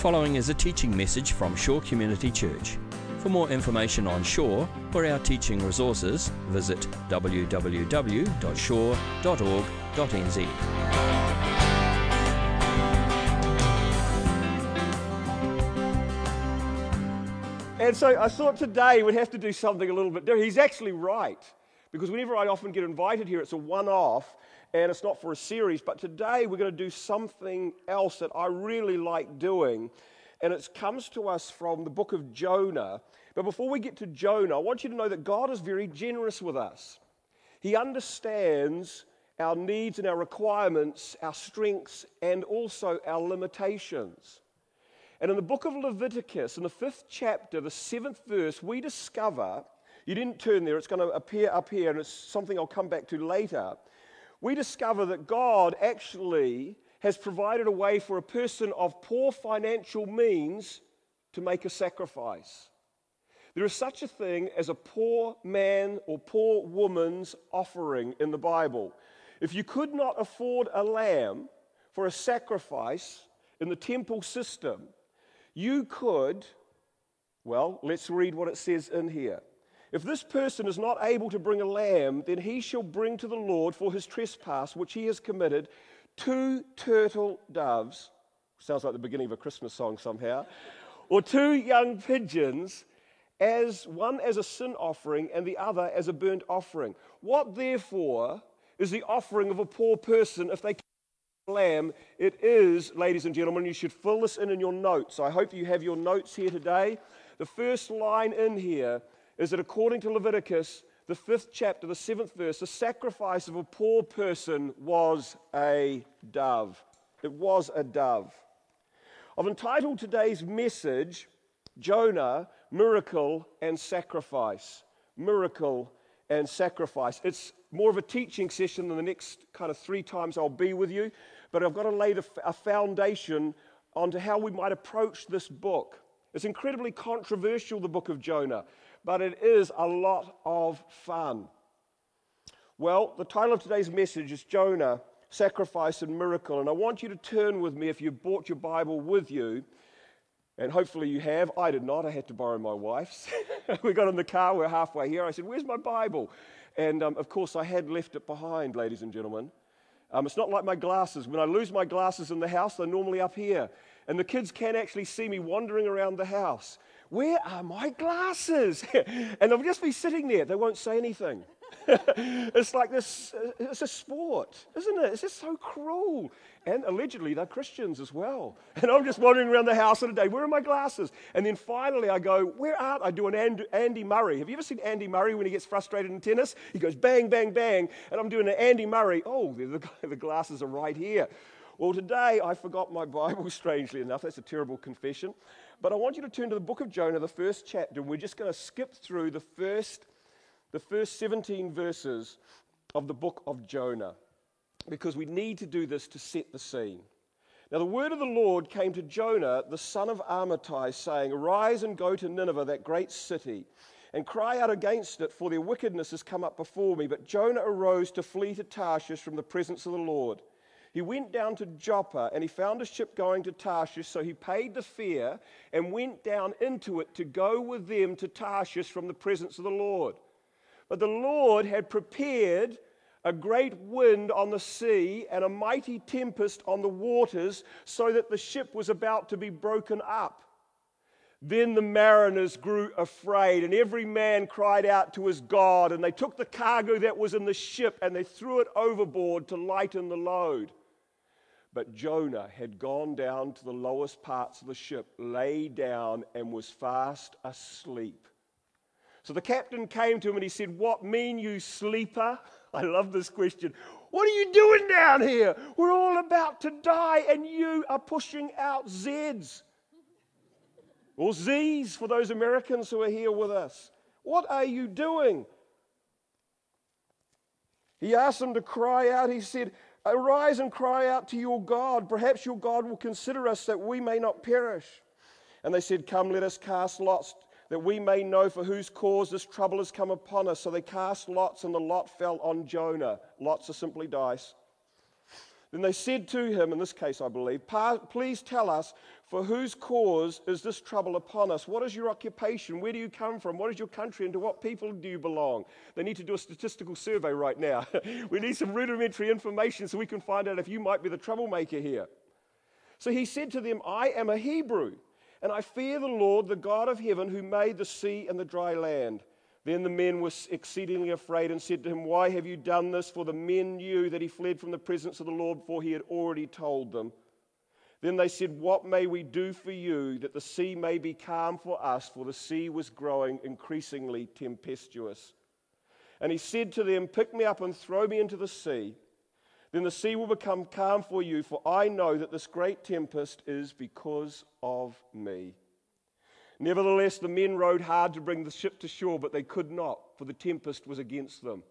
following 0.00 0.36
is 0.36 0.48
a 0.48 0.54
teaching 0.54 0.96
message 0.96 1.32
from 1.32 1.54
Shore 1.54 1.82
Community 1.82 2.30
Church. 2.30 2.78
For 3.18 3.28
more 3.28 3.50
information 3.50 4.06
on 4.06 4.22
Shore 4.22 4.66
or 4.94 5.04
our 5.04 5.18
teaching 5.18 5.58
resources, 5.58 6.32
visit 6.48 6.88
www.shore.org.nz. 7.10 7.50
And 17.78 17.94
so 17.94 18.18
I 18.18 18.28
thought 18.28 18.56
today 18.56 19.02
we'd 19.02 19.16
have 19.16 19.28
to 19.32 19.38
do 19.38 19.52
something 19.52 19.90
a 19.90 19.92
little 19.92 20.10
bit 20.10 20.24
different. 20.24 20.46
He's 20.46 20.56
actually 20.56 20.92
right, 20.92 21.44
because 21.92 22.10
whenever 22.10 22.34
I 22.36 22.46
often 22.46 22.72
get 22.72 22.84
invited 22.84 23.28
here, 23.28 23.42
it's 23.42 23.52
a 23.52 23.58
one 23.58 23.86
off 23.86 24.34
and 24.72 24.90
it's 24.90 25.02
not 25.02 25.20
for 25.20 25.32
a 25.32 25.36
series. 25.36 25.80
But 25.80 25.98
today 25.98 26.46
we're 26.46 26.56
going 26.56 26.70
to 26.70 26.84
do 26.84 26.90
something 26.90 27.72
else 27.88 28.18
that 28.20 28.30
I 28.34 28.46
really 28.46 28.96
like 28.96 29.38
doing. 29.38 29.90
And 30.42 30.52
it 30.52 30.68
comes 30.74 31.08
to 31.10 31.28
us 31.28 31.50
from 31.50 31.84
the 31.84 31.90
book 31.90 32.12
of 32.12 32.32
Jonah. 32.32 33.00
But 33.34 33.44
before 33.44 33.68
we 33.68 33.80
get 33.80 33.96
to 33.96 34.06
Jonah, 34.06 34.56
I 34.56 34.58
want 34.58 34.84
you 34.84 34.90
to 34.90 34.96
know 34.96 35.08
that 35.08 35.24
God 35.24 35.50
is 35.50 35.60
very 35.60 35.86
generous 35.86 36.40
with 36.40 36.56
us. 36.56 36.98
He 37.60 37.76
understands 37.76 39.04
our 39.38 39.56
needs 39.56 39.98
and 39.98 40.06
our 40.06 40.16
requirements, 40.16 41.16
our 41.22 41.34
strengths, 41.34 42.06
and 42.22 42.44
also 42.44 42.98
our 43.06 43.20
limitations. 43.20 44.40
And 45.20 45.30
in 45.30 45.36
the 45.36 45.42
book 45.42 45.66
of 45.66 45.74
Leviticus, 45.74 46.56
in 46.56 46.62
the 46.62 46.70
fifth 46.70 47.04
chapter, 47.08 47.60
the 47.60 47.70
seventh 47.70 48.20
verse, 48.26 48.62
we 48.62 48.80
discover, 48.80 49.64
you 50.06 50.14
didn't 50.14 50.38
turn 50.38 50.64
there, 50.64 50.78
it's 50.78 50.86
going 50.86 51.00
to 51.00 51.14
appear 51.14 51.50
up 51.52 51.68
here, 51.68 51.90
and 51.90 51.98
it's 51.98 52.08
something 52.08 52.58
I'll 52.58 52.66
come 52.66 52.88
back 52.88 53.06
to 53.08 53.26
later. 53.26 53.74
We 54.40 54.54
discover 54.54 55.06
that 55.06 55.26
God 55.26 55.74
actually 55.80 56.76
has 57.00 57.16
provided 57.16 57.66
a 57.66 57.72
way 57.72 57.98
for 57.98 58.16
a 58.16 58.22
person 58.22 58.72
of 58.76 59.02
poor 59.02 59.32
financial 59.32 60.06
means 60.06 60.80
to 61.32 61.40
make 61.40 61.64
a 61.64 61.70
sacrifice. 61.70 62.68
There 63.54 63.64
is 63.64 63.72
such 63.72 64.02
a 64.02 64.08
thing 64.08 64.48
as 64.56 64.68
a 64.68 64.74
poor 64.74 65.36
man 65.42 65.98
or 66.06 66.18
poor 66.18 66.66
woman's 66.66 67.34
offering 67.52 68.14
in 68.20 68.30
the 68.30 68.38
Bible. 68.38 68.92
If 69.40 69.54
you 69.54 69.64
could 69.64 69.92
not 69.92 70.14
afford 70.18 70.68
a 70.72 70.82
lamb 70.82 71.48
for 71.92 72.06
a 72.06 72.10
sacrifice 72.10 73.22
in 73.60 73.68
the 73.68 73.76
temple 73.76 74.22
system, 74.22 74.82
you 75.54 75.84
could, 75.84 76.46
well, 77.44 77.80
let's 77.82 78.08
read 78.08 78.34
what 78.34 78.48
it 78.48 78.56
says 78.56 78.88
in 78.88 79.08
here. 79.08 79.40
If 79.92 80.02
this 80.02 80.22
person 80.22 80.68
is 80.68 80.78
not 80.78 80.98
able 81.02 81.30
to 81.30 81.38
bring 81.38 81.60
a 81.60 81.64
lamb, 81.64 82.22
then 82.26 82.38
he 82.38 82.60
shall 82.60 82.82
bring 82.82 83.16
to 83.18 83.28
the 83.28 83.34
Lord 83.34 83.74
for 83.74 83.92
his 83.92 84.06
trespass, 84.06 84.76
which 84.76 84.92
he 84.92 85.06
has 85.06 85.18
committed, 85.18 85.68
two 86.16 86.64
turtle 86.76 87.40
doves. 87.50 88.10
Sounds 88.58 88.84
like 88.84 88.92
the 88.92 88.98
beginning 88.98 89.26
of 89.26 89.32
a 89.32 89.36
Christmas 89.36 89.72
song 89.72 89.98
somehow. 89.98 90.46
or 91.08 91.20
two 91.20 91.54
young 91.54 92.00
pigeons, 92.00 92.84
as 93.40 93.86
one 93.86 94.20
as 94.20 94.36
a 94.36 94.42
sin 94.42 94.74
offering 94.78 95.28
and 95.34 95.46
the 95.46 95.56
other 95.56 95.90
as 95.94 96.08
a 96.08 96.12
burnt 96.12 96.42
offering. 96.48 96.94
What 97.20 97.54
therefore 97.54 98.42
is 98.78 98.90
the 98.90 99.02
offering 99.08 99.50
of 99.50 99.58
a 99.58 99.66
poor 99.66 99.96
person 99.96 100.50
if 100.50 100.62
they 100.62 100.76
lamb 101.48 101.92
it 102.18 102.42
is, 102.44 102.94
ladies 102.94 103.26
and 103.26 103.34
gentlemen. 103.34 103.64
You 103.64 103.72
should 103.72 103.92
fill 103.92 104.20
this 104.20 104.36
in 104.36 104.50
in 104.50 104.60
your 104.60 104.72
notes. 104.72 105.18
I 105.18 105.30
hope 105.30 105.52
you 105.52 105.64
have 105.64 105.82
your 105.82 105.96
notes 105.96 106.36
here 106.36 106.50
today. 106.50 106.98
The 107.38 107.46
first 107.46 107.90
line 107.90 108.32
in 108.32 108.56
here 108.56 109.02
is 109.40 109.50
that 109.50 109.58
according 109.58 110.02
to 110.02 110.12
Leviticus, 110.12 110.82
the 111.08 111.14
fifth 111.14 111.48
chapter, 111.50 111.86
the 111.86 111.94
seventh 111.94 112.34
verse, 112.34 112.60
the 112.60 112.66
sacrifice 112.66 113.48
of 113.48 113.56
a 113.56 113.64
poor 113.64 114.02
person 114.02 114.74
was 114.78 115.34
a 115.54 116.04
dove. 116.30 116.80
It 117.22 117.32
was 117.32 117.70
a 117.74 117.82
dove. 117.82 118.32
I've 119.38 119.46
entitled 119.46 119.98
today's 119.98 120.42
message, 120.42 121.26
Jonah, 121.78 122.48
Miracle 122.70 123.48
and 123.62 123.80
Sacrifice. 123.80 124.84
Miracle 125.16 125.90
and 126.28 126.46
Sacrifice. 126.46 127.22
It's 127.24 127.54
more 127.72 127.88
of 127.88 127.96
a 127.96 128.02
teaching 128.02 128.50
session 128.50 128.88
than 128.88 128.98
the 128.98 129.02
next 129.02 129.46
kind 129.54 129.70
of 129.70 129.78
three 129.78 130.02
times 130.02 130.36
I'll 130.36 130.50
be 130.50 130.74
with 130.74 130.90
you, 130.90 131.10
but 131.50 131.64
I've 131.64 131.72
got 131.72 131.84
to 131.84 131.90
lay 131.90 132.14
a 132.44 132.52
foundation 132.52 133.54
onto 133.94 134.18
how 134.18 134.36
we 134.36 134.50
might 134.50 134.72
approach 134.72 135.26
this 135.28 135.48
book. 135.48 135.98
It's 136.34 136.44
incredibly 136.44 136.92
controversial, 136.92 137.80
the 137.80 137.88
book 137.88 138.08
of 138.08 138.20
Jonah, 138.20 138.64
but 139.04 139.20
it 139.20 139.42
is 139.42 139.72
a 139.76 139.86
lot 139.86 140.36
of 140.44 140.82
fun. 140.88 141.48
Well, 142.78 143.14
the 143.18 143.24
title 143.24 143.52
of 143.52 143.62
today's 143.62 143.90
message 143.90 144.32
is 144.32 144.42
Jonah, 144.42 145.00
Sacrifice 145.28 146.02
and 146.02 146.18
Miracle. 146.18 146.60
And 146.60 146.68
I 146.68 146.72
want 146.72 147.02
you 147.02 147.08
to 147.10 147.16
turn 147.16 147.60
with 147.60 147.74
me, 147.74 147.88
if 147.88 148.00
you've 148.00 148.22
brought 148.22 148.48
your 148.48 148.56
Bible 148.56 149.00
with 149.00 149.30
you, 149.30 149.64
and 150.58 150.70
hopefully 150.70 151.08
you 151.08 151.20
have. 151.20 151.50
I 151.56 151.70
did 151.70 151.82
not. 151.82 152.04
I 152.04 152.10
had 152.10 152.28
to 152.28 152.34
borrow 152.34 152.58
my 152.58 152.74
wife's. 152.74 153.28
we 153.82 153.92
got 153.92 154.08
in 154.08 154.16
the 154.16 154.24
car, 154.24 154.54
we're 154.54 154.68
halfway 154.68 155.08
here. 155.08 155.24
I 155.24 155.30
said, 155.30 155.46
Where's 155.46 155.64
my 155.64 155.78
Bible? 155.78 156.30
And 156.76 157.02
um, 157.02 157.16
of 157.16 157.28
course, 157.28 157.56
I 157.56 157.64
had 157.64 157.90
left 157.90 158.14
it 158.14 158.26
behind, 158.26 158.76
ladies 158.76 159.02
and 159.02 159.12
gentlemen. 159.12 159.50
Um, 160.12 160.26
it's 160.26 160.36
not 160.36 160.50
like 160.50 160.64
my 160.64 160.74
glasses. 160.74 161.26
When 161.26 161.40
I 161.40 161.44
lose 161.44 161.72
my 161.72 161.84
glasses 161.84 162.30
in 162.30 162.40
the 162.40 162.48
house, 162.48 162.76
they're 162.76 162.86
normally 162.86 163.20
up 163.20 163.34
here. 163.34 163.70
And 164.08 164.18
the 164.18 164.24
kids 164.24 164.50
can 164.50 164.76
actually 164.76 165.04
see 165.04 165.28
me 165.28 165.38
wandering 165.38 165.86
around 165.86 166.16
the 166.16 166.24
house. 166.24 166.78
Where 167.10 167.38
are 167.44 167.62
my 167.62 167.90
glasses? 167.90 168.84
and 168.94 169.50
they'll 169.50 169.62
just 169.62 169.82
be 169.82 169.92
sitting 169.92 170.28
there. 170.28 170.44
They 170.44 170.54
won't 170.54 170.78
say 170.78 170.96
anything. 170.96 171.44
it's 171.86 172.74
like 172.74 172.90
this, 172.90 173.34
uh, 173.34 173.50
it's 173.58 173.82
a 173.82 173.86
sport, 173.86 174.66
isn't 174.76 174.98
it? 174.98 175.12
It's 175.12 175.22
just 175.22 175.40
so 175.40 175.56
cruel. 175.56 176.30
And 176.66 176.84
allegedly, 176.84 177.34
they're 177.34 177.46
Christians 177.46 178.00
as 178.00 178.12
well. 178.12 178.56
And 178.82 178.90
I'm 178.90 179.04
just 179.04 179.18
wandering 179.18 179.48
around 179.48 179.66
the 179.66 179.74
house 179.74 180.02
in 180.02 180.10
a 180.10 180.12
day, 180.12 180.28
where 180.28 180.44
are 180.44 180.48
my 180.48 180.60
glasses? 180.60 181.12
And 181.34 181.44
then 181.44 181.56
finally, 181.56 182.08
I 182.08 182.18
go, 182.18 182.44
where 182.44 182.80
aren't 182.80 183.04
I? 183.04 183.10
do 183.10 183.26
an 183.26 183.64
Andy 183.72 184.04
Murray. 184.04 184.38
Have 184.38 184.48
you 184.48 184.54
ever 184.54 184.62
seen 184.62 184.78
Andy 184.80 185.08
Murray 185.08 185.34
when 185.34 185.46
he 185.46 185.52
gets 185.52 185.64
frustrated 185.64 186.10
in 186.10 186.20
tennis? 186.20 186.54
He 186.72 186.78
goes 186.78 186.94
bang, 186.94 187.28
bang, 187.28 187.50
bang. 187.50 187.88
And 188.10 188.20
I'm 188.20 188.28
doing 188.28 188.48
an 188.48 188.54
Andy 188.54 188.86
Murray. 188.86 189.22
Oh, 189.26 189.52
the, 189.52 189.82
the 190.00 190.16
glasses 190.16 190.62
are 190.62 190.66
right 190.66 190.96
here. 190.96 191.28
Well, 191.80 191.94
today 191.94 192.40
I 192.44 192.52
forgot 192.52 192.92
my 192.92 193.06
Bible, 193.06 193.48
strangely 193.50 194.00
enough. 194.00 194.22
That's 194.22 194.38
a 194.38 194.42
terrible 194.42 194.76
confession. 194.76 195.34
But 195.82 195.92
I 195.92 195.96
want 195.96 196.16
you 196.16 196.22
to 196.22 196.28
turn 196.28 196.50
to 196.50 196.54
the 196.54 196.60
book 196.60 196.80
of 196.80 196.90
Jonah, 196.90 197.18
the 197.18 197.28
first 197.28 197.66
chapter, 197.66 198.00
and 198.00 198.08
we're 198.08 198.16
just 198.16 198.36
going 198.36 198.52
to 198.52 198.58
skip 198.58 198.94
through 198.94 199.30
the 199.30 199.40
first 199.40 200.06
the 200.72 200.78
first 200.78 201.18
17 201.18 201.72
verses 201.72 202.38
of 202.94 203.08
the 203.08 203.14
book 203.14 203.42
of 203.46 203.66
Jonah 203.66 204.14
because 204.88 205.16
we 205.16 205.24
need 205.24 205.58
to 205.58 205.66
do 205.66 205.86
this 205.86 206.06
to 206.08 206.18
set 206.18 206.52
the 206.52 206.58
scene. 206.58 207.00
Now, 207.72 207.78
the 207.78 207.84
word 207.84 208.12
of 208.12 208.18
the 208.18 208.24
Lord 208.24 208.68
came 208.68 208.92
to 208.94 209.02
Jonah, 209.02 209.62
the 209.68 209.78
son 209.78 210.08
of 210.08 210.20
Amittai, 210.28 210.92
saying, 210.92 211.32
Arise 211.32 211.82
and 211.84 211.96
go 211.96 212.16
to 212.16 212.28
Nineveh, 212.28 212.64
that 212.64 212.82
great 212.82 213.12
city, 213.12 213.64
and 214.12 214.26
cry 214.26 214.58
out 214.58 214.70
against 214.70 215.20
it, 215.20 215.32
for 215.32 215.50
their 215.50 215.60
wickedness 215.60 216.10
has 216.10 216.22
come 216.22 216.42
up 216.42 216.56
before 216.56 216.96
me. 216.96 217.06
But 217.06 217.26
Jonah 217.26 217.62
arose 217.64 218.10
to 218.12 218.22
flee 218.24 218.54
to 218.56 218.64
Tarshish 218.64 219.20
from 219.20 219.36
the 219.36 219.42
presence 219.42 219.86
of 219.86 219.92
the 219.92 219.98
Lord. 219.98 220.42
He 220.92 221.02
went 221.02 221.30
down 221.30 221.54
to 221.56 221.66
Joppa 221.66 222.30
and 222.32 222.42
he 222.42 222.48
found 222.48 222.82
a 222.82 222.84
ship 222.84 223.14
going 223.14 223.44
to 223.44 223.52
Tarshish, 223.52 224.08
so 224.08 224.22
he 224.22 224.34
paid 224.34 224.74
the 224.74 224.82
fare 224.82 225.38
and 225.72 225.92
went 225.92 226.24
down 226.24 226.54
into 226.60 227.00
it 227.00 227.14
to 227.14 227.24
go 227.24 227.60
with 227.60 227.86
them 227.86 228.16
to 228.16 228.26
Tarshish 228.26 228.90
from 228.90 229.06
the 229.06 229.14
presence 229.14 229.58
of 229.58 229.64
the 229.64 229.70
Lord. 229.70 230.16
But 230.88 230.98
the 230.98 231.06
Lord 231.06 231.64
had 231.64 231.88
prepared 231.88 232.76
a 233.24 233.32
great 233.32 233.76
wind 233.76 234.32
on 234.32 234.50
the 234.50 234.58
sea 234.58 235.26
and 235.30 235.44
a 235.44 235.48
mighty 235.48 236.00
tempest 236.00 236.62
on 236.66 236.82
the 236.82 236.88
waters, 236.88 237.62
so 237.84 238.12
that 238.12 238.30
the 238.30 238.36
ship 238.36 238.74
was 238.74 238.88
about 238.88 239.28
to 239.28 239.36
be 239.36 239.50
broken 239.50 240.00
up. 240.04 240.42
Then 241.42 241.74
the 241.74 241.82
mariners 241.82 242.56
grew 242.56 242.92
afraid, 242.98 243.62
and 243.62 243.72
every 243.72 244.04
man 244.04 244.46
cried 244.46 244.84
out 244.84 245.14
to 245.14 245.26
his 245.26 245.40
God, 245.40 245.92
and 245.92 246.02
they 246.02 246.10
took 246.10 246.36
the 246.36 246.44
cargo 246.44 246.98
that 246.98 247.16
was 247.16 247.34
in 247.34 247.44
the 247.44 247.54
ship 247.54 247.98
and 248.02 248.14
they 248.14 248.24
threw 248.24 248.60
it 248.60 248.68
overboard 248.74 249.48
to 249.48 249.56
lighten 249.56 250.08
the 250.08 250.16
load. 250.16 250.72
But 251.72 251.94
Jonah 251.94 252.48
had 252.52 252.78
gone 252.78 253.14
down 253.14 253.52
to 253.52 253.64
the 253.64 253.72
lowest 253.72 254.22
parts 254.22 254.60
of 254.60 254.66
the 254.66 254.74
ship, 254.74 255.06
lay 255.18 255.68
down, 255.68 256.24
and 256.34 256.50
was 256.50 256.68
fast 256.68 257.36
asleep. 257.44 258.26
So 259.22 259.32
the 259.32 259.40
captain 259.40 259.86
came 259.86 260.18
to 260.20 260.30
him 260.30 260.36
and 260.36 260.42
he 260.42 260.48
said, 260.48 260.76
What 260.76 261.04
mean 261.04 261.38
you, 261.38 261.60
sleeper? 261.60 262.38
I 262.74 262.82
love 262.82 263.12
this 263.12 263.30
question. 263.30 263.72
What 264.10 264.24
are 264.24 264.32
you 264.32 264.52
doing 264.52 264.88
down 264.88 265.20
here? 265.20 265.56
We're 265.76 265.92
all 265.92 266.18
about 266.18 266.60
to 266.62 266.72
die, 266.82 267.24
and 267.28 267.46
you 267.46 267.84
are 267.88 267.98
pushing 267.98 268.50
out 268.58 268.88
Z's. 268.88 269.62
Or 271.16 271.32
Z's 271.32 271.94
for 271.94 272.08
those 272.08 272.30
Americans 272.30 272.90
who 272.90 273.02
are 273.02 273.10
here 273.10 273.30
with 273.30 273.50
us. 273.50 273.90
What 274.22 274.50
are 274.50 274.64
you 274.64 274.88
doing? 274.88 275.46
He 278.00 278.14
asked 278.14 278.38
them 278.38 278.54
to 278.54 278.62
cry 278.62 279.10
out. 279.10 279.30
He 279.30 279.40
said, 279.40 279.72
Arise 280.06 280.58
and 280.60 280.72
cry 280.72 281.08
out 281.08 281.28
to 281.28 281.36
your 281.36 281.62
God. 281.62 282.08
Perhaps 282.08 282.46
your 282.46 282.58
God 282.58 282.86
will 282.86 282.96
consider 282.96 283.46
us 283.48 283.66
that 283.66 283.78
we 283.78 284.00
may 284.00 284.18
not 284.18 284.42
perish. 284.42 284.86
And 285.62 285.74
they 285.74 285.80
said, 285.80 286.06
Come, 286.06 286.30
let 286.30 286.42
us 286.42 286.56
cast 286.56 287.00
lots 287.00 287.34
that 287.68 287.78
we 287.78 288.00
may 288.00 288.22
know 288.24 288.50
for 288.50 288.64
whose 288.64 288.90
cause 288.90 289.30
this 289.30 289.46
trouble 289.46 289.78
has 289.78 289.92
come 289.92 290.10
upon 290.10 290.48
us. 290.48 290.60
So 290.60 290.70
they 290.70 290.82
cast 290.82 291.28
lots, 291.28 291.64
and 291.64 291.74
the 291.74 291.80
lot 291.80 292.10
fell 292.18 292.38
on 292.42 292.66
Jonah. 292.66 293.20
Lots 293.38 293.70
are 293.70 293.74
simply 293.74 294.06
dice. 294.06 294.54
Then 295.72 295.82
they 295.82 295.92
said 295.92 296.26
to 296.28 296.46
him, 296.46 296.72
in 296.72 296.78
this 296.80 296.92
case 296.92 297.20
I 297.20 297.28
believe, 297.28 297.60
Please 298.10 298.42
tell 298.42 298.68
us, 298.68 298.92
for 299.26 299.44
whose 299.44 299.76
cause 299.76 300.40
is 300.48 300.62
this 300.62 300.80
trouble 300.80 301.14
upon 301.14 301.52
us? 301.52 301.68
What 301.68 301.84
is 301.84 301.94
your 301.94 302.10
occupation? 302.10 302.80
Where 302.80 302.92
do 302.92 302.98
you 302.98 303.08
come 303.08 303.38
from? 303.38 303.56
What 303.56 303.70
is 303.70 303.78
your 303.78 303.86
country? 303.86 304.26
And 304.26 304.32
to 304.32 304.40
what 304.40 304.60
people 304.60 304.92
do 304.92 305.08
you 305.08 305.20
belong? 305.20 305.64
They 305.94 306.02
need 306.02 306.16
to 306.16 306.24
do 306.24 306.34
a 306.34 306.38
statistical 306.38 306.96
survey 306.96 307.30
right 307.30 307.58
now. 307.58 307.86
we 308.30 308.40
need 308.40 308.56
some 308.56 308.74
rudimentary 308.74 309.30
information 309.30 309.86
so 309.86 309.98
we 309.98 310.06
can 310.06 310.20
find 310.20 310.48
out 310.48 310.58
if 310.58 310.66
you 310.66 310.80
might 310.80 311.04
be 311.04 311.08
the 311.08 311.16
troublemaker 311.16 311.78
here. 311.78 312.08
So 312.98 313.12
he 313.12 313.24
said 313.24 313.52
to 313.52 313.60
them, 313.60 313.80
I 313.86 314.08
am 314.08 314.28
a 314.28 314.36
Hebrew, 314.36 314.96
and 315.40 315.52
I 315.52 315.60
fear 315.60 316.00
the 316.00 316.08
Lord, 316.08 316.48
the 316.48 316.56
God 316.56 316.88
of 316.88 316.98
heaven, 316.98 317.28
who 317.28 317.42
made 317.42 317.78
the 317.78 317.84
sea 317.84 318.26
and 318.28 318.38
the 318.38 318.44
dry 318.44 318.74
land. 318.74 319.22
Then 319.64 319.82
the 319.82 319.90
men 319.90 320.20
were 320.20 320.30
exceedingly 320.50 321.10
afraid 321.10 321.50
and 321.50 321.60
said 321.60 321.82
to 321.84 321.90
him, 321.90 322.04
Why 322.04 322.30
have 322.30 322.46
you 322.46 322.56
done 322.56 322.90
this? 322.90 323.10
For 323.10 323.24
the 323.24 323.32
men 323.32 323.76
knew 323.76 324.08
that 324.08 324.22
he 324.22 324.28
fled 324.28 324.58
from 324.58 324.70
the 324.70 324.78
presence 324.78 325.20
of 325.20 325.26
the 325.26 325.32
Lord, 325.32 325.60
for 325.66 325.82
he 325.82 325.92
had 325.92 326.02
already 326.10 326.46
told 326.46 326.92
them. 326.92 327.12
Then 328.00 328.16
they 328.16 328.28
said, 328.28 328.58
What 328.58 328.86
may 328.86 329.06
we 329.06 329.22
do 329.22 329.52
for 329.52 329.72
you 329.72 330.18
that 330.20 330.32
the 330.32 330.40
sea 330.40 330.74
may 330.74 330.96
be 330.96 331.12
calm 331.12 331.58
for 331.58 331.82
us? 331.84 332.10
For 332.12 332.24
the 332.24 332.32
sea 332.32 332.70
was 332.70 332.88
growing 332.88 333.38
increasingly 333.44 334.26
tempestuous. 334.26 335.34
And 336.22 336.32
he 336.32 336.38
said 336.38 336.72
to 336.72 336.84
them, 336.84 337.06
Pick 337.06 337.34
me 337.34 337.44
up 337.44 337.60
and 337.60 337.76
throw 337.76 338.06
me 338.06 338.18
into 338.18 338.38
the 338.38 338.48
sea. 338.48 338.94
Then 339.72 339.84
the 339.84 339.90
sea 339.90 340.16
will 340.16 340.26
become 340.26 340.64
calm 340.64 341.02
for 341.02 341.22
you, 341.22 341.42
for 341.42 341.60
I 341.66 341.88
know 341.88 342.16
that 342.16 342.32
this 342.32 342.46
great 342.46 342.82
tempest 342.82 343.42
is 343.46 343.72
because 343.72 344.44
of 344.62 344.98
me. 345.14 345.54
Nevertheless, 346.62 347.16
the 347.16 347.26
men 347.26 347.56
rowed 347.56 347.80
hard 347.80 348.12
to 348.14 348.20
bring 348.20 348.44
the 348.44 348.50
ship 348.50 348.78
to 348.80 348.88
shore, 348.88 349.18
but 349.18 349.32
they 349.32 349.42
could 349.42 349.72
not, 349.72 349.98
for 350.18 350.26
the 350.26 350.34
tempest 350.34 350.86
was 350.86 350.98
against 350.98 351.42
them. 351.42 351.62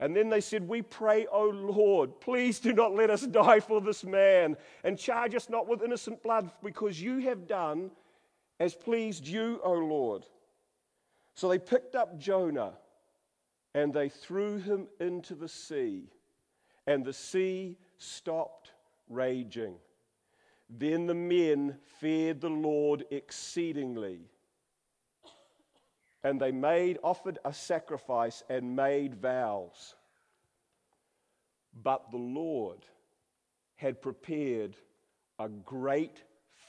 And 0.00 0.16
then 0.16 0.30
they 0.30 0.40
said, 0.40 0.66
We 0.66 0.80
pray, 0.80 1.26
O 1.26 1.44
Lord, 1.44 2.20
please 2.20 2.58
do 2.58 2.72
not 2.72 2.94
let 2.94 3.10
us 3.10 3.22
die 3.26 3.60
for 3.60 3.82
this 3.82 4.02
man, 4.02 4.56
and 4.82 4.98
charge 4.98 5.34
us 5.34 5.50
not 5.50 5.68
with 5.68 5.82
innocent 5.82 6.22
blood, 6.22 6.50
because 6.62 7.00
you 7.00 7.18
have 7.18 7.46
done 7.46 7.90
as 8.58 8.74
pleased 8.74 9.26
you, 9.26 9.60
O 9.62 9.72
Lord. 9.72 10.24
So 11.34 11.48
they 11.48 11.58
picked 11.58 11.94
up 11.94 12.18
Jonah, 12.18 12.72
and 13.74 13.92
they 13.92 14.08
threw 14.08 14.56
him 14.56 14.86
into 15.00 15.34
the 15.34 15.48
sea, 15.48 16.08
and 16.86 17.04
the 17.04 17.12
sea 17.12 17.76
stopped 17.98 18.70
raging. 19.10 19.74
Then 20.68 21.06
the 21.06 21.14
men 21.14 21.78
feared 22.00 22.40
the 22.40 22.50
Lord 22.50 23.04
exceedingly. 23.10 24.20
And 26.22 26.40
they 26.40 26.52
made, 26.52 26.98
offered 27.02 27.38
a 27.44 27.52
sacrifice 27.52 28.42
and 28.48 28.74
made 28.74 29.14
vows. 29.14 29.94
But 31.82 32.10
the 32.10 32.16
Lord 32.16 32.86
had 33.76 34.00
prepared 34.00 34.76
a 35.38 35.48
great 35.48 36.22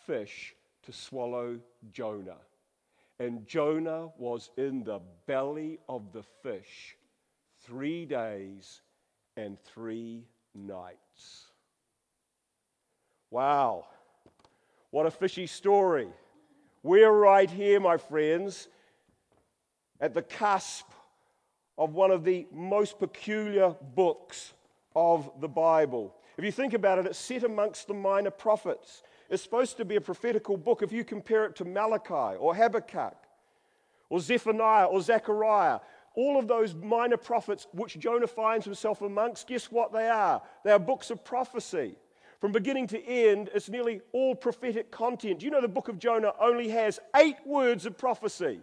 fish 0.06 0.56
to 0.84 0.92
swallow 0.92 1.60
Jonah. 1.92 2.42
And 3.20 3.48
Jonah 3.48 4.10
was 4.18 4.50
in 4.58 4.84
the 4.84 5.00
belly 5.26 5.80
of 5.88 6.12
the 6.12 6.24
fish 6.44 6.98
three 7.62 8.06
days 8.06 8.82
and 9.38 9.58
three 9.64 10.26
nights. 10.54 11.46
Wow. 13.36 13.88
What 14.92 15.06
a 15.06 15.12
fishy 15.12 15.46
story. 15.46 16.08
We're 16.84 17.12
right 17.12 17.52
here, 17.52 17.82
my 17.82 17.98
friends, 17.98 18.70
at 20.00 20.14
the 20.14 20.22
cusp 20.22 20.86
of 21.78 21.94
one 21.96 22.12
of 22.12 22.24
the 22.24 22.48
most 22.54 22.98
peculiar 22.98 23.76
books 23.94 24.54
of 24.96 25.30
the 25.42 25.50
Bible. 25.50 26.16
If 26.38 26.46
you 26.46 26.52
think 26.54 26.74
about 26.74 26.98
it, 26.98 27.08
it's 27.08 27.20
set 27.20 27.44
amongst 27.44 27.90
the 27.90 27.94
minor 27.94 28.32
prophets. 28.32 29.04
It's 29.30 29.44
supposed 29.44 29.76
to 29.76 29.84
be 29.84 29.98
a 29.98 30.02
prophetical 30.02 30.56
book 30.56 30.82
if 30.82 30.94
you 30.94 31.04
compare 31.04 31.44
it 31.44 31.58
to 31.58 31.66
Malachi 31.66 32.38
or 32.38 32.56
Habakkuk 32.56 33.18
or 34.10 34.22
Zephaniah 34.22 34.86
or 34.86 35.02
Zechariah. 35.02 35.80
All 36.16 36.40
of 36.40 36.48
those 36.48 36.74
minor 36.74 37.18
prophets 37.18 37.68
which 37.74 38.00
Jonah 38.00 38.28
finds 38.28 38.64
himself 38.64 39.02
amongst, 39.02 39.46
guess 39.46 39.70
what 39.70 39.92
they 39.92 40.08
are? 40.08 40.42
They 40.64 40.72
are 40.72 40.80
books 40.80 41.10
of 41.10 41.26
prophecy. 41.26 41.98
From 42.40 42.52
beginning 42.52 42.88
to 42.88 43.04
end, 43.04 43.50
it's 43.54 43.70
nearly 43.70 44.02
all 44.12 44.36
prophetic 44.36 44.92
content. 44.92 45.42
You 45.42 45.52
know 45.52 45.62
the 45.62 45.68
book 45.68 45.88
of 45.88 46.00
Jonah 46.00 46.34
only 46.40 46.70
has 46.70 47.00
eight 47.16 47.38
words 47.46 47.86
of 47.86 47.98
prophecy? 47.98 48.60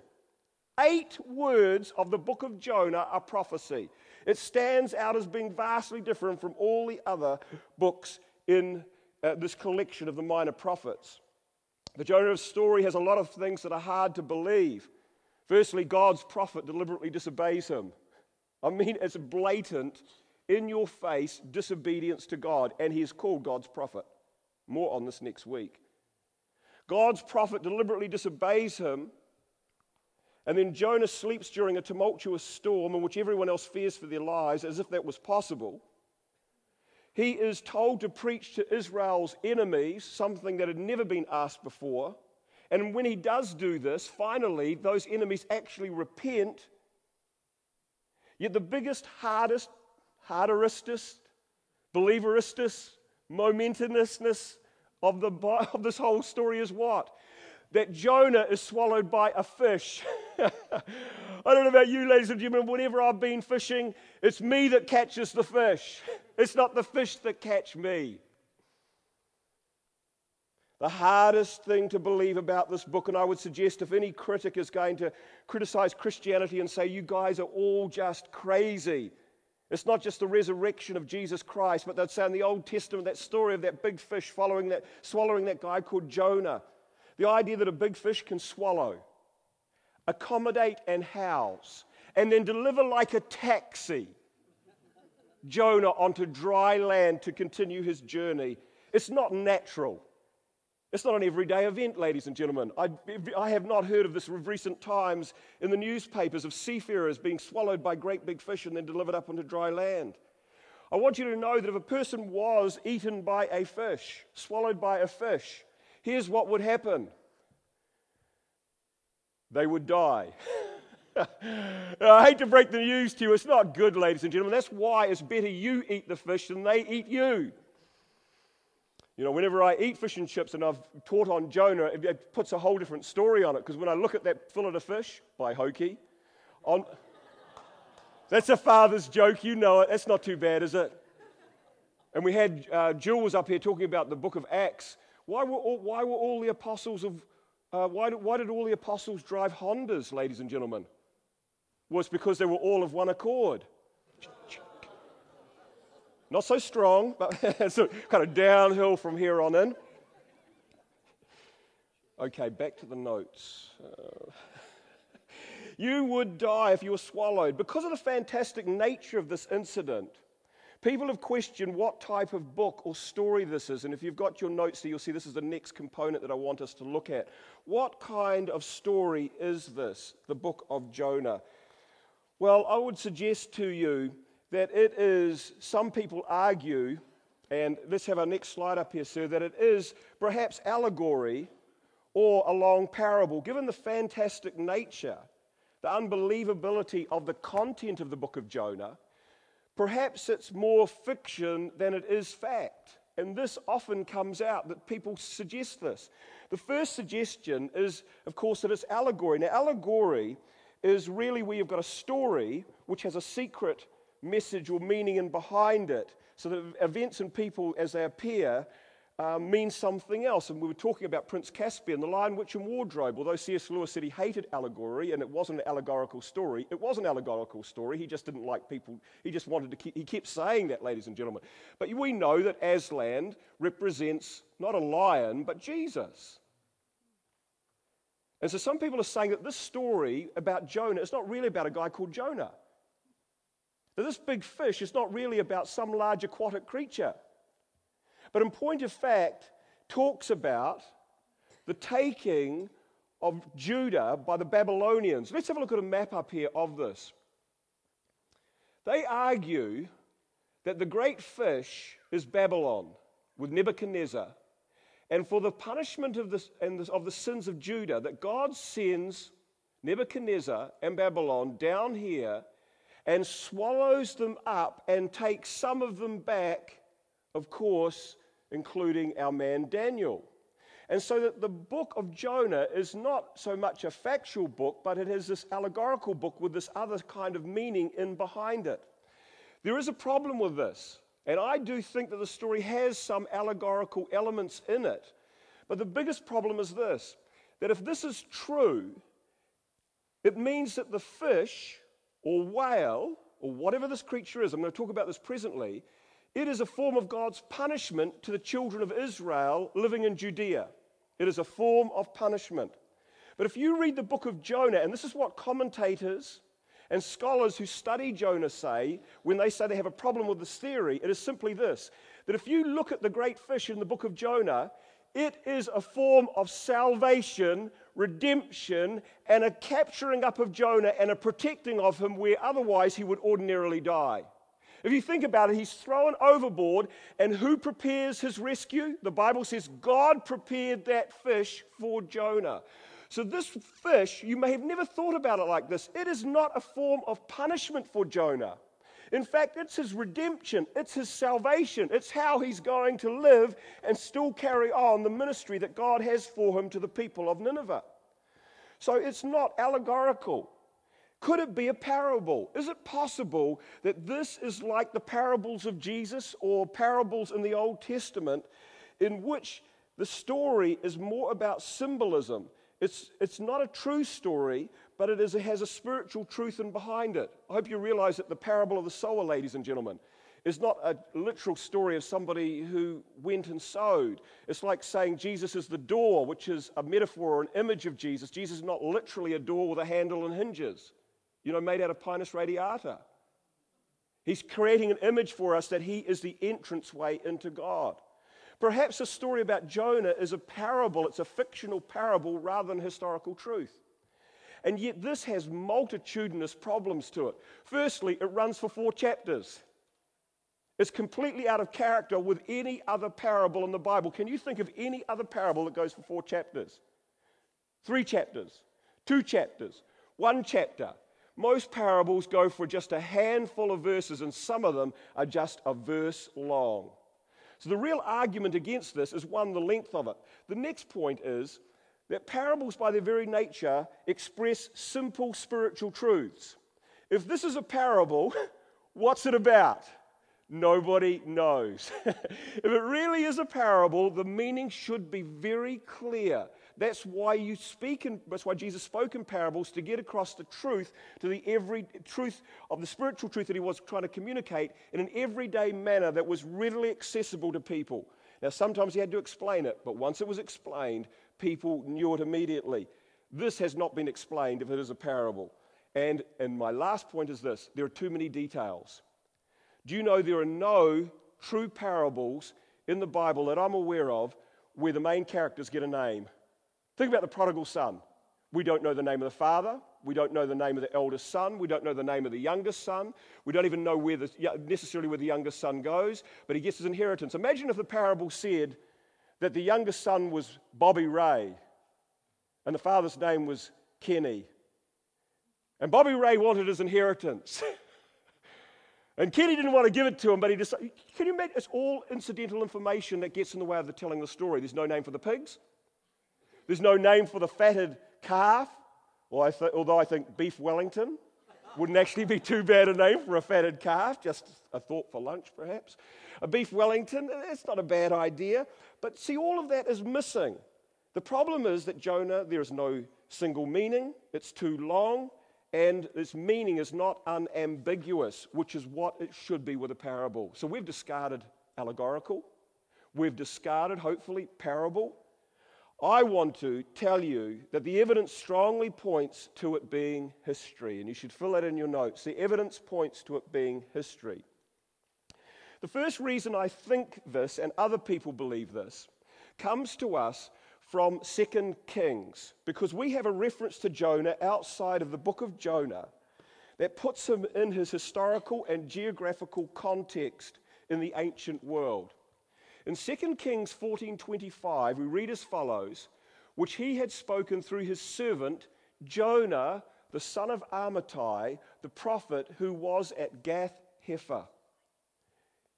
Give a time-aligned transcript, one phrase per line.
[0.80, 3.88] Eight words of the book of Jonah are prophecy.
[4.26, 7.38] It stands out as being vastly different from all the other
[7.78, 8.84] books in
[9.22, 11.20] uh, this collection of the minor prophets.
[11.96, 14.88] The Jonah story has a lot of things that are hard to believe.
[15.46, 17.92] Firstly, God's prophet deliberately disobeys him.
[18.62, 20.02] I mean, it's blatant
[20.52, 24.04] in your face disobedience to God, and he is called God's prophet.
[24.66, 25.76] More on this next week.
[26.86, 29.10] God's prophet deliberately disobeys him,
[30.46, 34.20] and then Jonah sleeps during a tumultuous storm in which everyone else fears for their
[34.20, 35.82] lives, as if that was possible.
[37.14, 42.16] He is told to preach to Israel's enemies, something that had never been asked before.
[42.70, 46.68] And when he does do this, finally, those enemies actually repent.
[48.38, 49.68] Yet the biggest, hardest
[50.32, 51.16] harderistus,
[51.94, 52.90] believeristus,
[53.30, 54.56] momentousness
[55.02, 55.30] of, the,
[55.72, 57.10] of this whole story is what?
[57.72, 60.02] That Jonah is swallowed by a fish.
[60.38, 60.50] I
[61.44, 65.32] don't know about you, ladies and gentlemen, whenever I've been fishing, it's me that catches
[65.32, 66.00] the fish.
[66.38, 68.18] It's not the fish that catch me.
[70.80, 74.56] The hardest thing to believe about this book, and I would suggest if any critic
[74.56, 75.12] is going to
[75.46, 79.12] criticize Christianity and say, you guys are all just crazy,
[79.72, 83.16] it's not just the resurrection of Jesus Christ, but that's in the Old Testament, that
[83.16, 86.60] story of that big fish following that, swallowing that guy called Jonah.
[87.16, 88.96] The idea that a big fish can swallow,
[90.06, 91.84] accommodate, and house,
[92.16, 94.08] and then deliver like a taxi
[95.48, 98.58] Jonah onto dry land to continue his journey.
[98.92, 100.02] It's not natural.
[100.92, 102.70] It's not an everyday event, ladies and gentlemen.
[102.76, 102.90] I,
[103.36, 105.32] I, have not heard of this of recent times
[105.62, 109.30] in the newspapers of seafarers being swallowed by great big fish and then delivered up
[109.30, 110.18] onto dry land.
[110.92, 114.82] I want you to know that if a person was eaten by a fish, swallowed
[114.82, 115.64] by a fish,
[116.02, 117.08] here's what would happen
[119.50, 120.28] they would die.
[121.16, 124.52] I hate to break the news to you, it's not good, ladies and gentlemen.
[124.52, 127.52] That's why it's better you eat the fish than they eat you.
[129.16, 132.52] You know, whenever I eat fish and chips and I've taught on Jonah, it puts
[132.52, 135.20] a whole different story on it because when I look at that fillet of fish
[135.36, 135.98] by Hokey,
[136.64, 136.84] on,
[138.30, 139.90] that's a father's joke, you know it.
[139.90, 140.92] That's not too bad, is it?
[142.14, 144.96] And we had uh, Jules up here talking about the book of Acts.
[145.26, 147.22] Why were all, why were all the apostles of,
[147.72, 150.86] uh, why, did, why did all the apostles drive Hondas, ladies and gentlemen?
[151.90, 153.64] Was well, because they were all of one accord.
[156.32, 159.76] Not so strong, but so kind of downhill from here on in.
[162.18, 163.68] Okay, back to the notes.
[163.84, 164.30] Uh,
[165.76, 167.58] you would die if you were swallowed.
[167.58, 170.08] Because of the fantastic nature of this incident,
[170.80, 173.84] people have questioned what type of book or story this is.
[173.84, 176.30] And if you've got your notes there, you'll see this is the next component that
[176.30, 177.28] I want us to look at.
[177.66, 181.42] What kind of story is this, the book of Jonah?
[182.38, 184.12] Well, I would suggest to you
[184.52, 186.98] that it is, some people argue,
[187.50, 191.48] and let's have our next slide up here, sir, that it is perhaps allegory
[192.14, 193.40] or a long parable.
[193.40, 195.16] Given the fantastic nature,
[195.80, 198.98] the unbelievability of the content of the book of Jonah,
[199.74, 202.98] perhaps it's more fiction than it is fact.
[203.16, 206.10] And this often comes out that people suggest this.
[206.50, 209.38] The first suggestion is, of course, that it's allegory.
[209.38, 210.36] Now, allegory
[210.82, 213.86] is really where you've got a story which has a secret
[214.22, 216.14] message or meaning in behind it.
[216.36, 218.66] So that events and people as they appear
[219.18, 220.50] uh, mean something else.
[220.50, 223.18] And we were talking about Prince Caspian, the Lion, Witch, and Wardrobe.
[223.18, 223.70] Although C.S.
[223.70, 227.62] Lewis said he hated allegory and it wasn't an allegorical story, it was an allegorical
[227.62, 227.98] story.
[227.98, 228.98] He just didn't like people.
[229.22, 231.42] He just wanted to keep, he kept saying that, ladies and gentlemen.
[231.78, 236.38] But we know that Aslan represents not a lion, but Jesus.
[238.40, 241.66] And so some people are saying that this story about Jonah is not really about
[241.66, 242.50] a guy called Jonah.
[243.96, 247.14] That this big fish is not really about some large aquatic creature,
[248.32, 249.50] but in point of fact,
[249.88, 250.82] talks about
[251.66, 252.70] the taking
[253.20, 255.30] of Judah by the Babylonians.
[255.30, 257.12] Let's have a look at a map up here of this.
[258.84, 259.86] They argue
[260.64, 262.88] that the great fish is Babylon
[263.36, 264.28] with Nebuchadnezzar,
[265.10, 266.42] and for the punishment of the,
[266.92, 269.30] of the sins of Judah, that God sends
[269.82, 272.42] Nebuchadnezzar and Babylon down here
[273.06, 276.78] and swallows them up and takes some of them back,
[277.34, 278.16] of course,
[278.50, 280.24] including our man Daniel.
[280.88, 284.98] And so that the book of Jonah is not so much a factual book, but
[284.98, 288.82] it is this allegorical book with this other kind of meaning in behind it.
[289.62, 293.26] There is a problem with this, and I do think that the story has some
[293.32, 295.12] allegorical elements in it.
[295.68, 297.16] But the biggest problem is this
[297.60, 298.90] that if this is true,
[300.24, 301.78] it means that the fish
[302.22, 305.82] or whale, or whatever this creature is, I'm going to talk about this presently,
[306.34, 310.68] it is a form of God's punishment to the children of Israel living in Judea.
[311.18, 312.72] It is a form of punishment.
[313.36, 316.40] But if you read the book of Jonah, and this is what commentators
[316.90, 320.56] and scholars who study Jonah say when they say they have a problem with this
[320.56, 321.90] theory, it is simply this
[322.26, 324.70] that if you look at the great fish in the book of Jonah,
[325.14, 331.16] it is a form of salvation redemption, and a capturing up of Jonah and a
[331.16, 334.24] protecting of him where otherwise he would ordinarily die.
[334.84, 338.96] If you think about it, he's thrown overboard, and who prepares his rescue?
[339.02, 342.62] The Bible says God prepared that fish for Jonah.
[343.08, 345.90] So, this fish, you may have never thought about it like this.
[345.94, 348.54] It is not a form of punishment for Jonah.
[349.12, 353.54] In fact, it's his redemption, it's his salvation, it's how he's going to live
[353.86, 357.38] and still carry on the ministry that God has for him to the people of
[357.38, 357.82] Nineveh.
[358.78, 360.50] So it's not allegorical.
[361.20, 362.50] Could it be a parable?
[362.56, 367.54] Is it possible that this is like the parables of Jesus or parables in the
[367.54, 368.44] Old Testament
[368.98, 369.62] in which
[369.98, 372.46] the story is more about symbolism?
[372.80, 374.68] It's, it's not a true story,
[375.02, 377.34] but it, is, it has a spiritual truth in behind it.
[377.50, 379.98] I hope you realize that the parable of the sower, ladies and gentlemen,
[380.44, 384.20] is not a literal story of somebody who went and sowed.
[384.46, 387.96] It's like saying Jesus is the door, which is a metaphor or an image of
[387.96, 388.30] Jesus.
[388.30, 390.92] Jesus is not literally a door with a handle and hinges,
[391.42, 393.00] you know, made out of Pinus radiata.
[394.24, 397.96] He's creating an image for us that he is the entranceway into God.
[398.60, 403.34] Perhaps a story about Jonah is a parable, it's a fictional parable rather than historical
[403.34, 403.80] truth.
[404.64, 407.34] And yet, this has multitudinous problems to it.
[407.64, 409.60] Firstly, it runs for four chapters.
[410.78, 414.10] It's completely out of character with any other parable in the Bible.
[414.10, 416.80] Can you think of any other parable that goes for four chapters?
[417.84, 418.62] Three chapters,
[419.04, 419.82] two chapters,
[420.16, 420.92] one chapter.
[421.36, 425.60] Most parables go for just a handful of verses, and some of them are just
[425.66, 426.90] a verse long.
[427.58, 430.16] So, the real argument against this is one, the length of it.
[430.48, 431.60] The next point is
[432.08, 436.56] that parables, by their very nature, express simple spiritual truths.
[437.10, 438.34] If this is a parable,
[438.94, 439.84] what's it about?
[440.54, 441.90] Nobody knows.
[442.04, 446.46] if it really is a parable, the meaning should be very clear.
[446.76, 450.44] That's why you speak in, that's why Jesus spoke in parables to get across the
[450.44, 454.72] truth to the every truth of the spiritual truth that he was trying to communicate
[454.92, 458.06] in an everyday manner that was readily accessible to people.
[458.42, 461.08] Now, sometimes he had to explain it, but once it was explained,
[461.42, 462.88] people knew it immediately.
[463.30, 465.52] This has not been explained if it is a parable.
[465.94, 469.02] And, and my last point is this there are too many details.
[469.84, 472.54] Do you know there are no true parables
[472.86, 474.34] in the Bible that I'm aware of
[474.76, 476.26] where the main characters get a name?
[476.96, 478.00] Think about the prodigal son.
[478.52, 479.80] We don't know the name of the father.
[480.04, 481.58] We don't know the name of the eldest son.
[481.58, 483.14] We don't know the name of the youngest son.
[483.44, 484.30] We don't even know where the,
[484.66, 487.34] necessarily where the youngest son goes, but he gets his inheritance.
[487.34, 488.76] Imagine if the parable said
[489.42, 491.52] that the youngest son was Bobby Ray
[492.64, 494.44] and the father's name was Kenny.
[495.80, 497.60] And Bobby Ray wanted his inheritance.
[499.18, 501.54] and Kenny didn't want to give it to him, but he decided, can you imagine?
[501.56, 504.60] It's all incidental information that gets in the way of the telling the story.
[504.60, 505.58] There's no name for the pigs.
[506.68, 508.68] There's no name for the fatted calf.
[509.32, 511.18] Although I think beef Wellington
[511.76, 515.20] wouldn't actually be too bad a name for a fatted calf, just a thought for
[515.20, 515.96] lunch perhaps.
[516.40, 518.66] A beef Wellington, eh, that's not a bad idea.
[519.00, 520.56] But see, all of that is missing.
[521.14, 525.30] The problem is that Jonah, there is no single meaning, it's too long,
[525.72, 530.50] and its meaning is not unambiguous, which is what it should be with a parable.
[530.54, 531.44] So we've discarded
[531.78, 532.44] allegorical,
[533.14, 535.16] we've discarded, hopefully, parable.
[536.02, 541.08] I want to tell you that the evidence strongly points to it being history, and
[541.08, 542.24] you should fill that in your notes.
[542.24, 544.44] The evidence points to it being history.
[545.80, 549.06] The first reason I think this, and other people believe this,
[549.58, 550.50] comes to us
[550.90, 555.56] from 2 Kings because we have a reference to Jonah outside of the book of
[555.56, 556.08] Jonah
[556.78, 560.58] that puts him in his historical and geographical context
[560.90, 562.12] in the ancient world.
[562.86, 566.08] In 2 Kings 14:25 we read as follows,
[566.54, 568.68] which he had spoken through his servant
[569.04, 573.74] Jonah, the son of Amittai, the prophet who was at Gath
[574.06, 574.46] Hepher.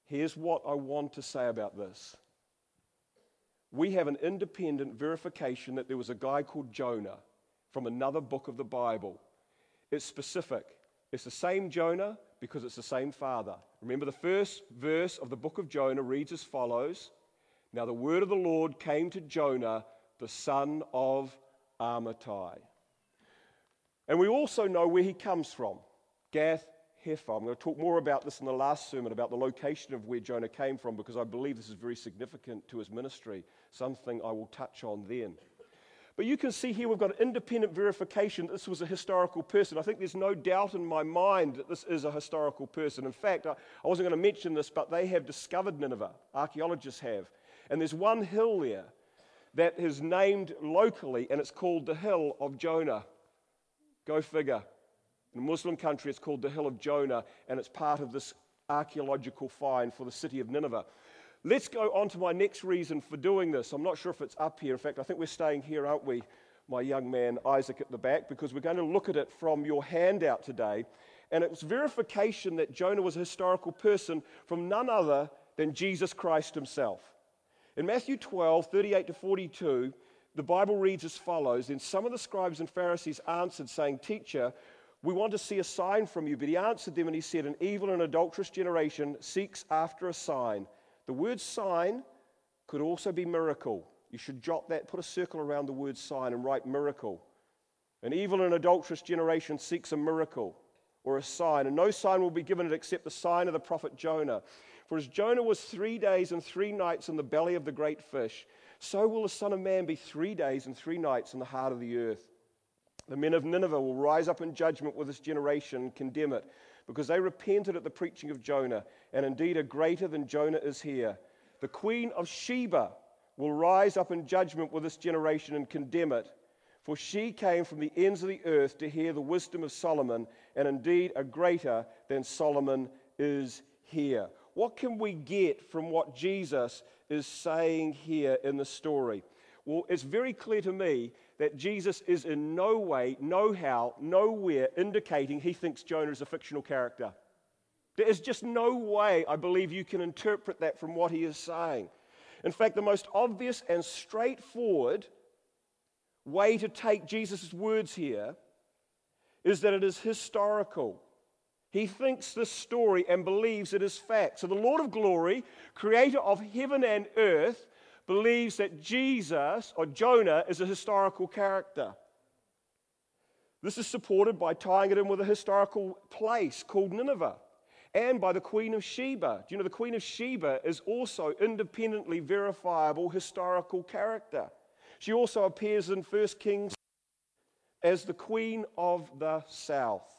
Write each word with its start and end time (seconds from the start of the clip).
Here's 0.06 0.36
what 0.36 0.62
I 0.66 0.74
want 0.74 1.12
to 1.14 1.22
say 1.22 1.48
about 1.48 1.76
this 1.76 2.16
we 3.74 3.92
have 3.92 4.06
an 4.06 4.16
independent 4.22 4.94
verification 4.94 5.74
that 5.74 5.88
there 5.88 5.96
was 5.96 6.10
a 6.10 6.14
guy 6.14 6.42
called 6.42 6.72
Jonah 6.72 7.18
from 7.72 7.86
another 7.86 8.20
book 8.20 8.46
of 8.46 8.56
the 8.56 8.64
Bible. 8.64 9.20
It's 9.90 10.04
specific. 10.04 10.64
It's 11.10 11.24
the 11.24 11.30
same 11.30 11.70
Jonah 11.70 12.16
because 12.44 12.62
it's 12.62 12.76
the 12.76 12.82
same 12.82 13.10
father. 13.10 13.54
Remember, 13.80 14.04
the 14.04 14.12
first 14.12 14.64
verse 14.78 15.16
of 15.16 15.30
the 15.30 15.36
book 15.36 15.56
of 15.56 15.66
Jonah 15.66 16.02
reads 16.02 16.30
as 16.30 16.42
follows 16.42 17.10
Now 17.72 17.86
the 17.86 17.94
word 17.94 18.22
of 18.22 18.28
the 18.28 18.34
Lord 18.34 18.78
came 18.78 19.08
to 19.12 19.20
Jonah, 19.22 19.86
the 20.18 20.28
son 20.28 20.82
of 20.92 21.34
Amittai. 21.80 22.58
And 24.08 24.18
we 24.18 24.28
also 24.28 24.66
know 24.66 24.86
where 24.86 25.02
he 25.02 25.14
comes 25.14 25.54
from 25.54 25.78
Gath 26.32 26.66
Hepher. 27.06 27.34
I'm 27.34 27.44
going 27.44 27.56
to 27.56 27.62
talk 27.62 27.78
more 27.78 27.96
about 27.96 28.26
this 28.26 28.40
in 28.40 28.46
the 28.46 28.52
last 28.52 28.90
sermon 28.90 29.10
about 29.10 29.30
the 29.30 29.38
location 29.38 29.94
of 29.94 30.04
where 30.04 30.20
Jonah 30.20 30.46
came 30.46 30.76
from 30.76 30.96
because 30.96 31.16
I 31.16 31.24
believe 31.24 31.56
this 31.56 31.70
is 31.70 31.76
very 31.76 31.96
significant 31.96 32.68
to 32.68 32.78
his 32.78 32.90
ministry, 32.90 33.42
something 33.70 34.20
I 34.22 34.32
will 34.32 34.48
touch 34.48 34.84
on 34.84 35.06
then. 35.08 35.38
But 36.16 36.26
you 36.26 36.36
can 36.36 36.52
see 36.52 36.72
here 36.72 36.88
we've 36.88 36.98
got 36.98 37.20
independent 37.20 37.74
verification 37.74 38.46
that 38.46 38.52
this 38.52 38.68
was 38.68 38.82
a 38.82 38.86
historical 38.86 39.42
person. 39.42 39.78
I 39.78 39.82
think 39.82 39.98
there's 39.98 40.14
no 40.14 40.32
doubt 40.32 40.74
in 40.74 40.86
my 40.86 41.02
mind 41.02 41.56
that 41.56 41.68
this 41.68 41.84
is 41.84 42.04
a 42.04 42.12
historical 42.12 42.68
person. 42.68 43.04
In 43.04 43.12
fact, 43.12 43.46
I, 43.46 43.54
wasn't 43.82 44.08
going 44.08 44.22
to 44.22 44.28
mention 44.28 44.54
this, 44.54 44.70
but 44.70 44.90
they 44.90 45.06
have 45.06 45.26
discovered 45.26 45.80
Nineveh. 45.80 46.12
Archaeologists 46.32 47.00
have. 47.00 47.28
And 47.68 47.80
there's 47.80 47.94
one 47.94 48.22
hill 48.22 48.60
there 48.60 48.84
that 49.54 49.74
is 49.78 50.00
named 50.00 50.54
locally, 50.62 51.26
and 51.30 51.40
it's 51.40 51.50
called 51.50 51.86
the 51.86 51.94
Hill 51.94 52.36
of 52.40 52.58
Jonah. 52.58 53.04
Go 54.06 54.22
figure. 54.22 54.62
In 55.34 55.40
a 55.40 55.44
Muslim 55.44 55.76
country, 55.76 56.10
it's 56.10 56.18
called 56.20 56.42
the 56.42 56.50
Hill 56.50 56.66
of 56.66 56.78
Jonah, 56.78 57.24
and 57.48 57.58
it's 57.58 57.68
part 57.68 57.98
of 57.98 58.12
this 58.12 58.34
archaeological 58.68 59.48
find 59.48 59.92
for 59.92 60.04
the 60.04 60.12
city 60.12 60.38
of 60.38 60.48
Nineveh. 60.48 60.84
Let's 61.46 61.68
go 61.68 61.90
on 61.90 62.08
to 62.08 62.18
my 62.18 62.32
next 62.32 62.64
reason 62.64 63.02
for 63.02 63.18
doing 63.18 63.50
this. 63.52 63.74
I'm 63.74 63.82
not 63.82 63.98
sure 63.98 64.10
if 64.10 64.22
it's 64.22 64.34
up 64.38 64.60
here. 64.60 64.72
In 64.72 64.78
fact, 64.78 64.98
I 64.98 65.02
think 65.02 65.18
we're 65.18 65.26
staying 65.26 65.60
here, 65.60 65.86
aren't 65.86 66.06
we, 66.06 66.22
my 66.70 66.80
young 66.80 67.10
man 67.10 67.38
Isaac 67.44 67.82
at 67.82 67.90
the 67.90 67.98
back, 67.98 68.30
because 68.30 68.54
we're 68.54 68.60
going 68.60 68.78
to 68.78 68.82
look 68.82 69.10
at 69.10 69.16
it 69.16 69.30
from 69.30 69.66
your 69.66 69.84
handout 69.84 70.42
today. 70.42 70.86
And 71.30 71.44
it's 71.44 71.60
verification 71.60 72.56
that 72.56 72.72
Jonah 72.72 73.02
was 73.02 73.16
a 73.16 73.18
historical 73.18 73.72
person 73.72 74.22
from 74.46 74.70
none 74.70 74.88
other 74.88 75.28
than 75.56 75.74
Jesus 75.74 76.14
Christ 76.14 76.54
himself. 76.54 77.02
In 77.76 77.84
Matthew 77.84 78.16
12, 78.16 78.68
38 78.70 79.06
to 79.08 79.12
42, 79.12 79.92
the 80.36 80.42
Bible 80.42 80.78
reads 80.78 81.04
as 81.04 81.18
follows 81.18 81.66
Then 81.66 81.78
some 81.78 82.06
of 82.06 82.12
the 82.12 82.18
scribes 82.18 82.60
and 82.60 82.70
Pharisees 82.70 83.20
answered, 83.28 83.68
saying, 83.68 83.98
Teacher, 83.98 84.50
we 85.02 85.12
want 85.12 85.32
to 85.32 85.38
see 85.38 85.58
a 85.58 85.64
sign 85.64 86.06
from 86.06 86.26
you. 86.26 86.38
But 86.38 86.48
he 86.48 86.56
answered 86.56 86.94
them 86.94 87.06
and 87.06 87.14
he 87.14 87.20
said, 87.20 87.44
An 87.44 87.56
evil 87.60 87.90
and 87.90 88.00
adulterous 88.00 88.48
generation 88.48 89.18
seeks 89.20 89.66
after 89.70 90.08
a 90.08 90.14
sign. 90.14 90.66
The 91.06 91.12
word 91.12 91.40
sign 91.40 92.02
could 92.66 92.80
also 92.80 93.12
be 93.12 93.24
miracle. 93.24 93.86
You 94.10 94.18
should 94.18 94.42
jot 94.42 94.68
that, 94.68 94.88
put 94.88 95.00
a 95.00 95.02
circle 95.02 95.40
around 95.40 95.66
the 95.66 95.72
word 95.72 95.98
sign 95.98 96.32
and 96.32 96.44
write 96.44 96.66
miracle. 96.66 97.22
An 98.02 98.12
evil 98.12 98.42
and 98.42 98.54
adulterous 98.54 99.02
generation 99.02 99.58
seeks 99.58 99.92
a 99.92 99.96
miracle 99.96 100.56
or 101.04 101.18
a 101.18 101.22
sign, 101.22 101.66
and 101.66 101.76
no 101.76 101.90
sign 101.90 102.20
will 102.20 102.30
be 102.30 102.42
given 102.42 102.66
it 102.66 102.72
except 102.72 103.04
the 103.04 103.10
sign 103.10 103.46
of 103.46 103.52
the 103.52 103.60
prophet 103.60 103.94
Jonah. 103.96 104.42
For 104.88 104.96
as 104.96 105.06
Jonah 105.06 105.42
was 105.42 105.60
three 105.60 105.98
days 105.98 106.32
and 106.32 106.42
three 106.42 106.72
nights 106.72 107.08
in 107.08 107.16
the 107.16 107.22
belly 107.22 107.54
of 107.54 107.64
the 107.64 107.72
great 107.72 108.02
fish, 108.02 108.46
so 108.78 109.06
will 109.06 109.22
the 109.22 109.28
Son 109.28 109.52
of 109.52 109.60
Man 109.60 109.86
be 109.86 109.96
three 109.96 110.34
days 110.34 110.66
and 110.66 110.76
three 110.76 110.98
nights 110.98 111.32
in 111.32 111.38
the 111.38 111.44
heart 111.44 111.72
of 111.72 111.80
the 111.80 111.96
earth. 111.96 112.24
The 113.08 113.16
men 113.16 113.34
of 113.34 113.44
Nineveh 113.44 113.80
will 113.80 113.94
rise 113.94 114.28
up 114.28 114.40
in 114.40 114.54
judgment 114.54 114.96
with 114.96 115.06
this 115.06 115.20
generation 115.20 115.82
and 115.82 115.94
condemn 115.94 116.32
it, 116.32 116.44
because 116.86 117.06
they 117.06 117.20
repented 117.20 117.76
at 117.76 117.84
the 117.84 117.90
preaching 117.90 118.30
of 118.30 118.42
Jonah, 118.42 118.84
and 119.12 119.24
indeed 119.24 119.56
a 119.56 119.62
greater 119.62 120.08
than 120.08 120.26
Jonah 120.26 120.58
is 120.58 120.80
here. 120.80 121.18
The 121.60 121.68
queen 121.68 122.12
of 122.16 122.28
Sheba 122.28 122.90
will 123.36 123.52
rise 123.52 123.96
up 123.96 124.12
in 124.12 124.26
judgment 124.26 124.72
with 124.72 124.82
this 124.82 124.96
generation 124.96 125.56
and 125.56 125.68
condemn 125.68 126.12
it, 126.12 126.28
for 126.82 126.96
she 126.96 127.32
came 127.32 127.64
from 127.64 127.80
the 127.80 127.92
ends 127.96 128.22
of 128.22 128.28
the 128.28 128.40
earth 128.44 128.76
to 128.78 128.88
hear 128.88 129.12
the 129.12 129.20
wisdom 129.20 129.62
of 129.62 129.72
Solomon, 129.72 130.26
and 130.56 130.68
indeed 130.68 131.12
a 131.16 131.24
greater 131.24 131.86
than 132.08 132.22
Solomon 132.22 132.88
is 133.18 133.62
here. 133.82 134.28
What 134.54 134.76
can 134.76 134.98
we 134.98 135.14
get 135.14 135.70
from 135.70 135.90
what 135.90 136.14
Jesus 136.14 136.82
is 137.08 137.26
saying 137.26 137.92
here 137.94 138.38
in 138.44 138.56
the 138.56 138.64
story? 138.64 139.24
Well, 139.64 139.86
it's 139.88 140.02
very 140.02 140.32
clear 140.32 140.60
to 140.60 140.72
me 140.72 141.12
that 141.38 141.56
Jesus 141.56 142.00
is 142.06 142.24
in 142.24 142.54
no 142.54 142.78
way, 142.78 143.16
no 143.20 143.52
how, 143.52 143.94
nowhere 144.00 144.68
indicating 144.76 145.40
he 145.40 145.52
thinks 145.52 145.82
Jonah 145.82 146.10
is 146.10 146.22
a 146.22 146.26
fictional 146.26 146.62
character. 146.62 147.12
There 147.96 148.08
is 148.08 148.20
just 148.20 148.42
no 148.42 148.76
way, 148.76 149.24
I 149.28 149.36
believe, 149.36 149.72
you 149.72 149.84
can 149.84 150.00
interpret 150.00 150.60
that 150.60 150.78
from 150.78 150.94
what 150.94 151.10
he 151.10 151.24
is 151.24 151.36
saying. 151.36 151.88
In 152.44 152.52
fact, 152.52 152.74
the 152.74 152.82
most 152.82 153.06
obvious 153.14 153.62
and 153.68 153.84
straightforward 153.84 155.06
way 156.24 156.56
to 156.58 156.68
take 156.68 157.06
Jesus' 157.06 157.52
words 157.52 157.94
here 157.94 158.34
is 159.44 159.60
that 159.60 159.74
it 159.74 159.84
is 159.84 159.98
historical. 159.98 161.00
He 161.70 161.86
thinks 161.86 162.34
this 162.34 162.50
story 162.50 163.04
and 163.08 163.24
believes 163.24 163.72
it 163.72 163.82
is 163.82 163.98
fact. 163.98 164.38
So, 164.38 164.46
the 164.46 164.54
Lord 164.54 164.80
of 164.80 164.90
glory, 164.90 165.44
creator 165.74 166.20
of 166.20 166.40
heaven 166.40 166.84
and 166.84 167.06
earth, 167.16 167.66
believes 168.06 168.56
that 168.56 168.80
Jesus 168.80 169.72
or 169.76 169.86
Jonah 169.86 170.44
is 170.48 170.60
a 170.60 170.66
historical 170.66 171.26
character. 171.26 171.94
This 173.62 173.78
is 173.78 173.86
supported 173.86 174.38
by 174.38 174.54
tying 174.54 174.90
it 174.90 174.98
in 174.98 175.08
with 175.08 175.20
a 175.20 175.24
historical 175.24 175.98
place 176.10 176.62
called 176.66 176.92
Nineveh 176.92 177.36
and 177.94 178.20
by 178.20 178.32
the 178.32 178.40
Queen 178.40 178.74
of 178.74 178.84
Sheba. 178.84 179.44
Do 179.48 179.54
you 179.54 179.56
know 179.56 179.64
the 179.64 179.70
Queen 179.70 179.94
of 179.94 180.02
Sheba 180.02 180.60
is 180.64 180.80
also 180.80 181.32
independently 181.40 182.20
verifiable 182.20 183.08
historical 183.08 183.82
character? 183.82 184.50
She 184.98 185.12
also 185.12 185.44
appears 185.44 185.90
in 185.90 186.02
1 186.02 186.26
Kings 186.40 186.74
as 187.82 188.04
the 188.04 188.14
Queen 188.14 188.64
of 188.76 189.10
the 189.18 189.42
South. 189.48 190.10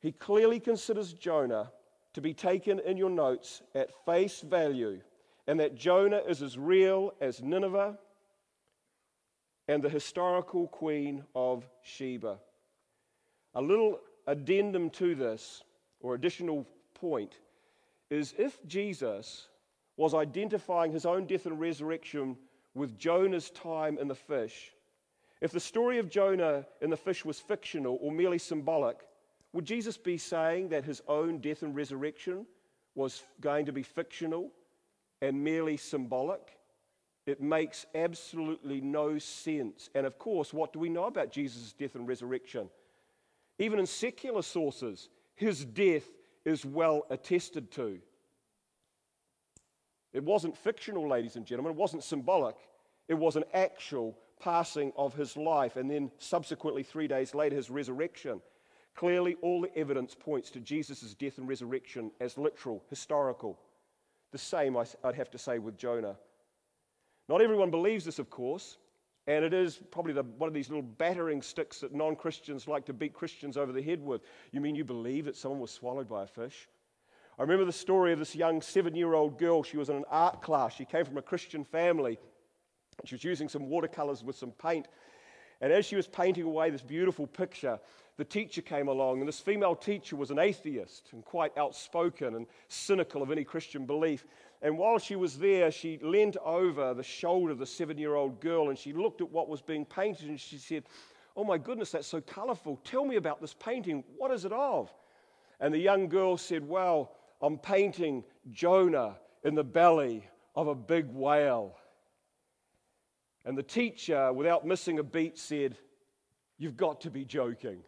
He 0.00 0.12
clearly 0.12 0.60
considers 0.60 1.12
Jonah 1.12 1.70
to 2.14 2.20
be 2.20 2.32
taken 2.32 2.78
in 2.80 2.96
your 2.96 3.10
notes 3.10 3.62
at 3.74 3.90
face 4.04 4.40
value, 4.40 5.00
and 5.46 5.60
that 5.60 5.76
Jonah 5.76 6.22
is 6.28 6.42
as 6.42 6.58
real 6.58 7.14
as 7.20 7.42
Nineveh 7.42 7.96
and 9.68 9.82
the 9.82 9.88
historical 9.88 10.68
queen 10.68 11.24
of 11.34 11.68
Sheba. 11.82 12.38
A 13.54 13.62
little 13.62 14.00
addendum 14.26 14.90
to 14.90 15.14
this, 15.14 15.62
or 16.00 16.14
additional 16.14 16.66
point, 16.94 17.38
is 18.10 18.34
if 18.38 18.58
Jesus 18.66 19.48
was 19.96 20.14
identifying 20.14 20.92
his 20.92 21.06
own 21.06 21.26
death 21.26 21.46
and 21.46 21.58
resurrection 21.58 22.36
with 22.74 22.98
Jonah's 22.98 23.50
time 23.50 23.98
in 23.98 24.08
the 24.08 24.14
fish, 24.14 24.72
if 25.40 25.52
the 25.52 25.60
story 25.60 25.98
of 25.98 26.10
Jonah 26.10 26.66
in 26.80 26.90
the 26.90 26.96
fish 26.96 27.24
was 27.24 27.40
fictional 27.40 27.98
or 28.00 28.12
merely 28.12 28.38
symbolic, 28.38 29.06
would 29.52 29.64
Jesus 29.64 29.96
be 29.96 30.18
saying 30.18 30.68
that 30.68 30.84
his 30.84 31.02
own 31.08 31.38
death 31.38 31.62
and 31.62 31.74
resurrection 31.74 32.46
was 32.94 33.22
going 33.40 33.66
to 33.66 33.72
be 33.72 33.82
fictional 33.82 34.50
and 35.22 35.42
merely 35.42 35.76
symbolic? 35.76 36.56
It 37.26 37.40
makes 37.40 37.86
absolutely 37.94 38.80
no 38.80 39.18
sense. 39.18 39.90
And 39.94 40.06
of 40.06 40.18
course, 40.18 40.52
what 40.52 40.72
do 40.72 40.78
we 40.78 40.88
know 40.88 41.04
about 41.04 41.32
Jesus' 41.32 41.72
death 41.72 41.94
and 41.94 42.06
resurrection? 42.06 42.70
Even 43.58 43.78
in 43.78 43.86
secular 43.86 44.42
sources, 44.42 45.08
his 45.34 45.64
death 45.64 46.04
is 46.44 46.64
well 46.64 47.06
attested 47.10 47.70
to. 47.72 47.98
It 50.12 50.22
wasn't 50.22 50.56
fictional, 50.56 51.08
ladies 51.08 51.36
and 51.36 51.44
gentlemen. 51.44 51.72
It 51.72 51.78
wasn't 51.78 52.04
symbolic. 52.04 52.56
It 53.08 53.14
was 53.14 53.36
an 53.36 53.44
actual 53.52 54.16
passing 54.40 54.92
of 54.96 55.14
his 55.14 55.36
life, 55.36 55.76
and 55.76 55.90
then 55.90 56.10
subsequently, 56.18 56.82
three 56.82 57.08
days 57.08 57.34
later, 57.34 57.56
his 57.56 57.70
resurrection. 57.70 58.40
Clearly, 58.94 59.36
all 59.42 59.60
the 59.60 59.76
evidence 59.76 60.14
points 60.14 60.50
to 60.50 60.60
Jesus' 60.60 61.14
death 61.14 61.38
and 61.38 61.48
resurrection 61.48 62.10
as 62.20 62.38
literal, 62.38 62.82
historical. 62.88 63.58
The 64.32 64.38
same, 64.38 64.76
I'd 64.76 65.14
have 65.14 65.30
to 65.30 65.38
say, 65.38 65.58
with 65.58 65.76
Jonah. 65.76 66.16
Not 67.28 67.40
everyone 67.40 67.70
believes 67.70 68.04
this, 68.04 68.18
of 68.18 68.30
course, 68.30 68.76
and 69.26 69.44
it 69.44 69.52
is 69.52 69.80
probably 69.90 70.12
the, 70.12 70.22
one 70.22 70.48
of 70.48 70.54
these 70.54 70.68
little 70.68 70.82
battering 70.82 71.42
sticks 71.42 71.80
that 71.80 71.92
non 71.92 72.14
Christians 72.14 72.68
like 72.68 72.84
to 72.86 72.92
beat 72.92 73.12
Christians 73.12 73.56
over 73.56 73.72
the 73.72 73.82
head 73.82 74.00
with. 74.02 74.22
You 74.52 74.60
mean 74.60 74.76
you 74.76 74.84
believe 74.84 75.24
that 75.24 75.36
someone 75.36 75.60
was 75.60 75.70
swallowed 75.70 76.08
by 76.08 76.24
a 76.24 76.26
fish? 76.26 76.68
I 77.38 77.42
remember 77.42 77.64
the 77.64 77.72
story 77.72 78.12
of 78.12 78.18
this 78.18 78.34
young 78.34 78.62
seven 78.62 78.94
year 78.94 79.14
old 79.14 79.38
girl. 79.38 79.62
She 79.62 79.76
was 79.76 79.90
in 79.90 79.96
an 79.96 80.04
art 80.10 80.42
class. 80.42 80.74
She 80.74 80.84
came 80.84 81.04
from 81.04 81.18
a 81.18 81.22
Christian 81.22 81.64
family. 81.64 82.18
She 83.04 83.14
was 83.14 83.24
using 83.24 83.48
some 83.48 83.68
watercolors 83.68 84.24
with 84.24 84.36
some 84.36 84.52
paint. 84.52 84.86
And 85.60 85.72
as 85.72 85.84
she 85.84 85.96
was 85.96 86.06
painting 86.06 86.44
away 86.44 86.70
this 86.70 86.82
beautiful 86.82 87.26
picture, 87.26 87.78
the 88.16 88.24
teacher 88.24 88.62
came 88.62 88.88
along, 88.88 89.18
and 89.18 89.28
this 89.28 89.40
female 89.40 89.76
teacher 89.76 90.16
was 90.16 90.30
an 90.30 90.38
atheist 90.38 91.10
and 91.12 91.24
quite 91.24 91.56
outspoken 91.58 92.34
and 92.34 92.46
cynical 92.68 93.22
of 93.22 93.30
any 93.30 93.44
Christian 93.44 93.84
belief. 93.84 94.24
And 94.62 94.78
while 94.78 94.98
she 94.98 95.16
was 95.16 95.38
there, 95.38 95.70
she 95.70 95.98
leant 96.02 96.36
over 96.42 96.94
the 96.94 97.02
shoulder 97.02 97.52
of 97.52 97.58
the 97.58 97.66
seven 97.66 97.98
year 97.98 98.14
old 98.14 98.40
girl 98.40 98.70
and 98.70 98.78
she 98.78 98.94
looked 98.94 99.20
at 99.20 99.30
what 99.30 99.48
was 99.48 99.60
being 99.60 99.84
painted 99.84 100.28
and 100.28 100.40
she 100.40 100.56
said, 100.56 100.84
Oh 101.36 101.44
my 101.44 101.58
goodness, 101.58 101.90
that's 101.90 102.06
so 102.06 102.22
colorful. 102.22 102.80
Tell 102.82 103.04
me 103.04 103.16
about 103.16 103.42
this 103.42 103.52
painting. 103.52 104.02
What 104.16 104.30
is 104.30 104.46
it 104.46 104.52
of? 104.52 104.90
And 105.60 105.72
the 105.74 105.78
young 105.78 106.08
girl 106.08 106.38
said, 106.38 106.66
Well, 106.66 107.12
I'm 107.42 107.58
painting 107.58 108.24
Jonah 108.50 109.16
in 109.44 109.54
the 109.54 109.64
belly 109.64 110.26
of 110.54 110.68
a 110.68 110.74
big 110.74 111.06
whale. 111.12 111.76
And 113.44 113.56
the 113.58 113.62
teacher, 113.62 114.32
without 114.32 114.66
missing 114.66 114.98
a 114.98 115.02
beat, 115.02 115.38
said, 115.38 115.76
You've 116.58 116.76
got 116.76 117.00
to 117.02 117.10
be 117.10 117.24
joking. 117.24 117.80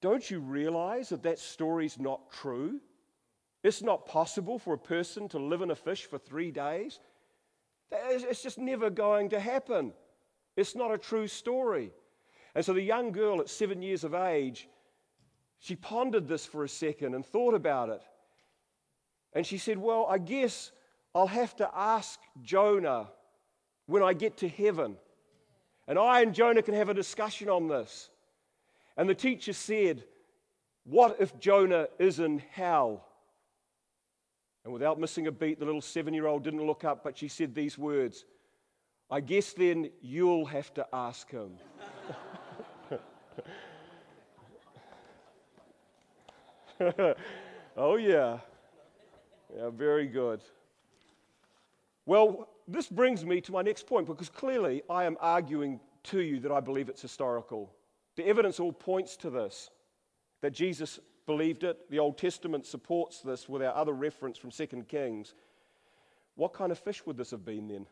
Don't 0.00 0.30
you 0.30 0.40
realize 0.40 1.08
that 1.08 1.22
that 1.22 1.38
story's 1.38 1.98
not 1.98 2.30
true? 2.30 2.80
It's 3.62 3.82
not 3.82 4.06
possible 4.06 4.58
for 4.58 4.74
a 4.74 4.78
person 4.78 5.28
to 5.30 5.38
live 5.38 5.62
in 5.62 5.70
a 5.70 5.74
fish 5.74 6.04
for 6.04 6.18
three 6.18 6.50
days. 6.50 7.00
It's 7.90 8.42
just 8.42 8.58
never 8.58 8.90
going 8.90 9.30
to 9.30 9.40
happen. 9.40 9.92
It's 10.56 10.76
not 10.76 10.92
a 10.92 10.98
true 10.98 11.26
story. 11.26 11.90
And 12.54 12.64
so 12.64 12.72
the 12.72 12.82
young 12.82 13.12
girl 13.12 13.40
at 13.40 13.48
seven 13.48 13.82
years 13.82 14.04
of 14.04 14.14
age, 14.14 14.68
she 15.58 15.74
pondered 15.74 16.28
this 16.28 16.44
for 16.44 16.64
a 16.64 16.68
second 16.68 17.14
and 17.14 17.24
thought 17.24 17.54
about 17.54 17.88
it. 17.88 18.02
And 19.32 19.46
she 19.46 19.58
said, 19.58 19.78
Well, 19.78 20.06
I 20.08 20.18
guess 20.18 20.70
I'll 21.14 21.26
have 21.26 21.56
to 21.56 21.70
ask 21.74 22.20
Jonah 22.42 23.08
when 23.86 24.02
I 24.02 24.12
get 24.12 24.36
to 24.38 24.48
heaven. 24.48 24.96
And 25.86 25.98
I 25.98 26.22
and 26.22 26.34
Jonah 26.34 26.62
can 26.62 26.74
have 26.74 26.88
a 26.88 26.94
discussion 26.94 27.48
on 27.48 27.68
this. 27.68 28.10
And 28.96 29.08
the 29.08 29.14
teacher 29.14 29.52
said, 29.52 30.04
What 30.84 31.16
if 31.20 31.38
Jonah 31.38 31.88
is 31.98 32.20
in 32.20 32.42
hell? 32.50 33.04
And 34.64 34.72
without 34.72 34.98
missing 34.98 35.26
a 35.26 35.32
beat, 35.32 35.58
the 35.58 35.66
little 35.66 35.82
seven 35.82 36.14
year 36.14 36.26
old 36.26 36.42
didn't 36.44 36.66
look 36.66 36.84
up, 36.84 37.04
but 37.04 37.18
she 37.18 37.28
said 37.28 37.54
these 37.54 37.76
words 37.76 38.24
I 39.10 39.20
guess 39.20 39.52
then 39.52 39.90
you'll 40.00 40.46
have 40.46 40.72
to 40.74 40.86
ask 40.92 41.30
him. 41.30 41.58
oh, 47.76 47.96
yeah. 47.96 48.38
Yeah, 49.54 49.70
very 49.70 50.06
good. 50.06 50.40
Well, 52.06 52.48
this 52.68 52.88
brings 52.88 53.24
me 53.24 53.40
to 53.42 53.52
my 53.52 53.62
next 53.62 53.86
point 53.86 54.06
because 54.06 54.28
clearly 54.28 54.82
I 54.88 55.04
am 55.04 55.16
arguing 55.20 55.80
to 56.04 56.20
you 56.20 56.40
that 56.40 56.52
I 56.52 56.60
believe 56.60 56.88
it's 56.88 57.02
historical. 57.02 57.72
The 58.16 58.26
evidence 58.26 58.60
all 58.60 58.72
points 58.72 59.16
to 59.18 59.30
this 59.30 59.70
that 60.42 60.52
Jesus 60.52 61.00
believed 61.26 61.64
it. 61.64 61.90
The 61.90 61.98
Old 61.98 62.18
Testament 62.18 62.66
supports 62.66 63.20
this 63.20 63.48
with 63.48 63.62
our 63.62 63.74
other 63.74 63.92
reference 63.92 64.36
from 64.36 64.50
2 64.50 64.66
Kings. 64.88 65.34
What 66.36 66.52
kind 66.52 66.70
of 66.70 66.78
fish 66.78 67.04
would 67.06 67.16
this 67.16 67.30
have 67.30 67.44
been 67.44 67.68
then? 67.68 67.86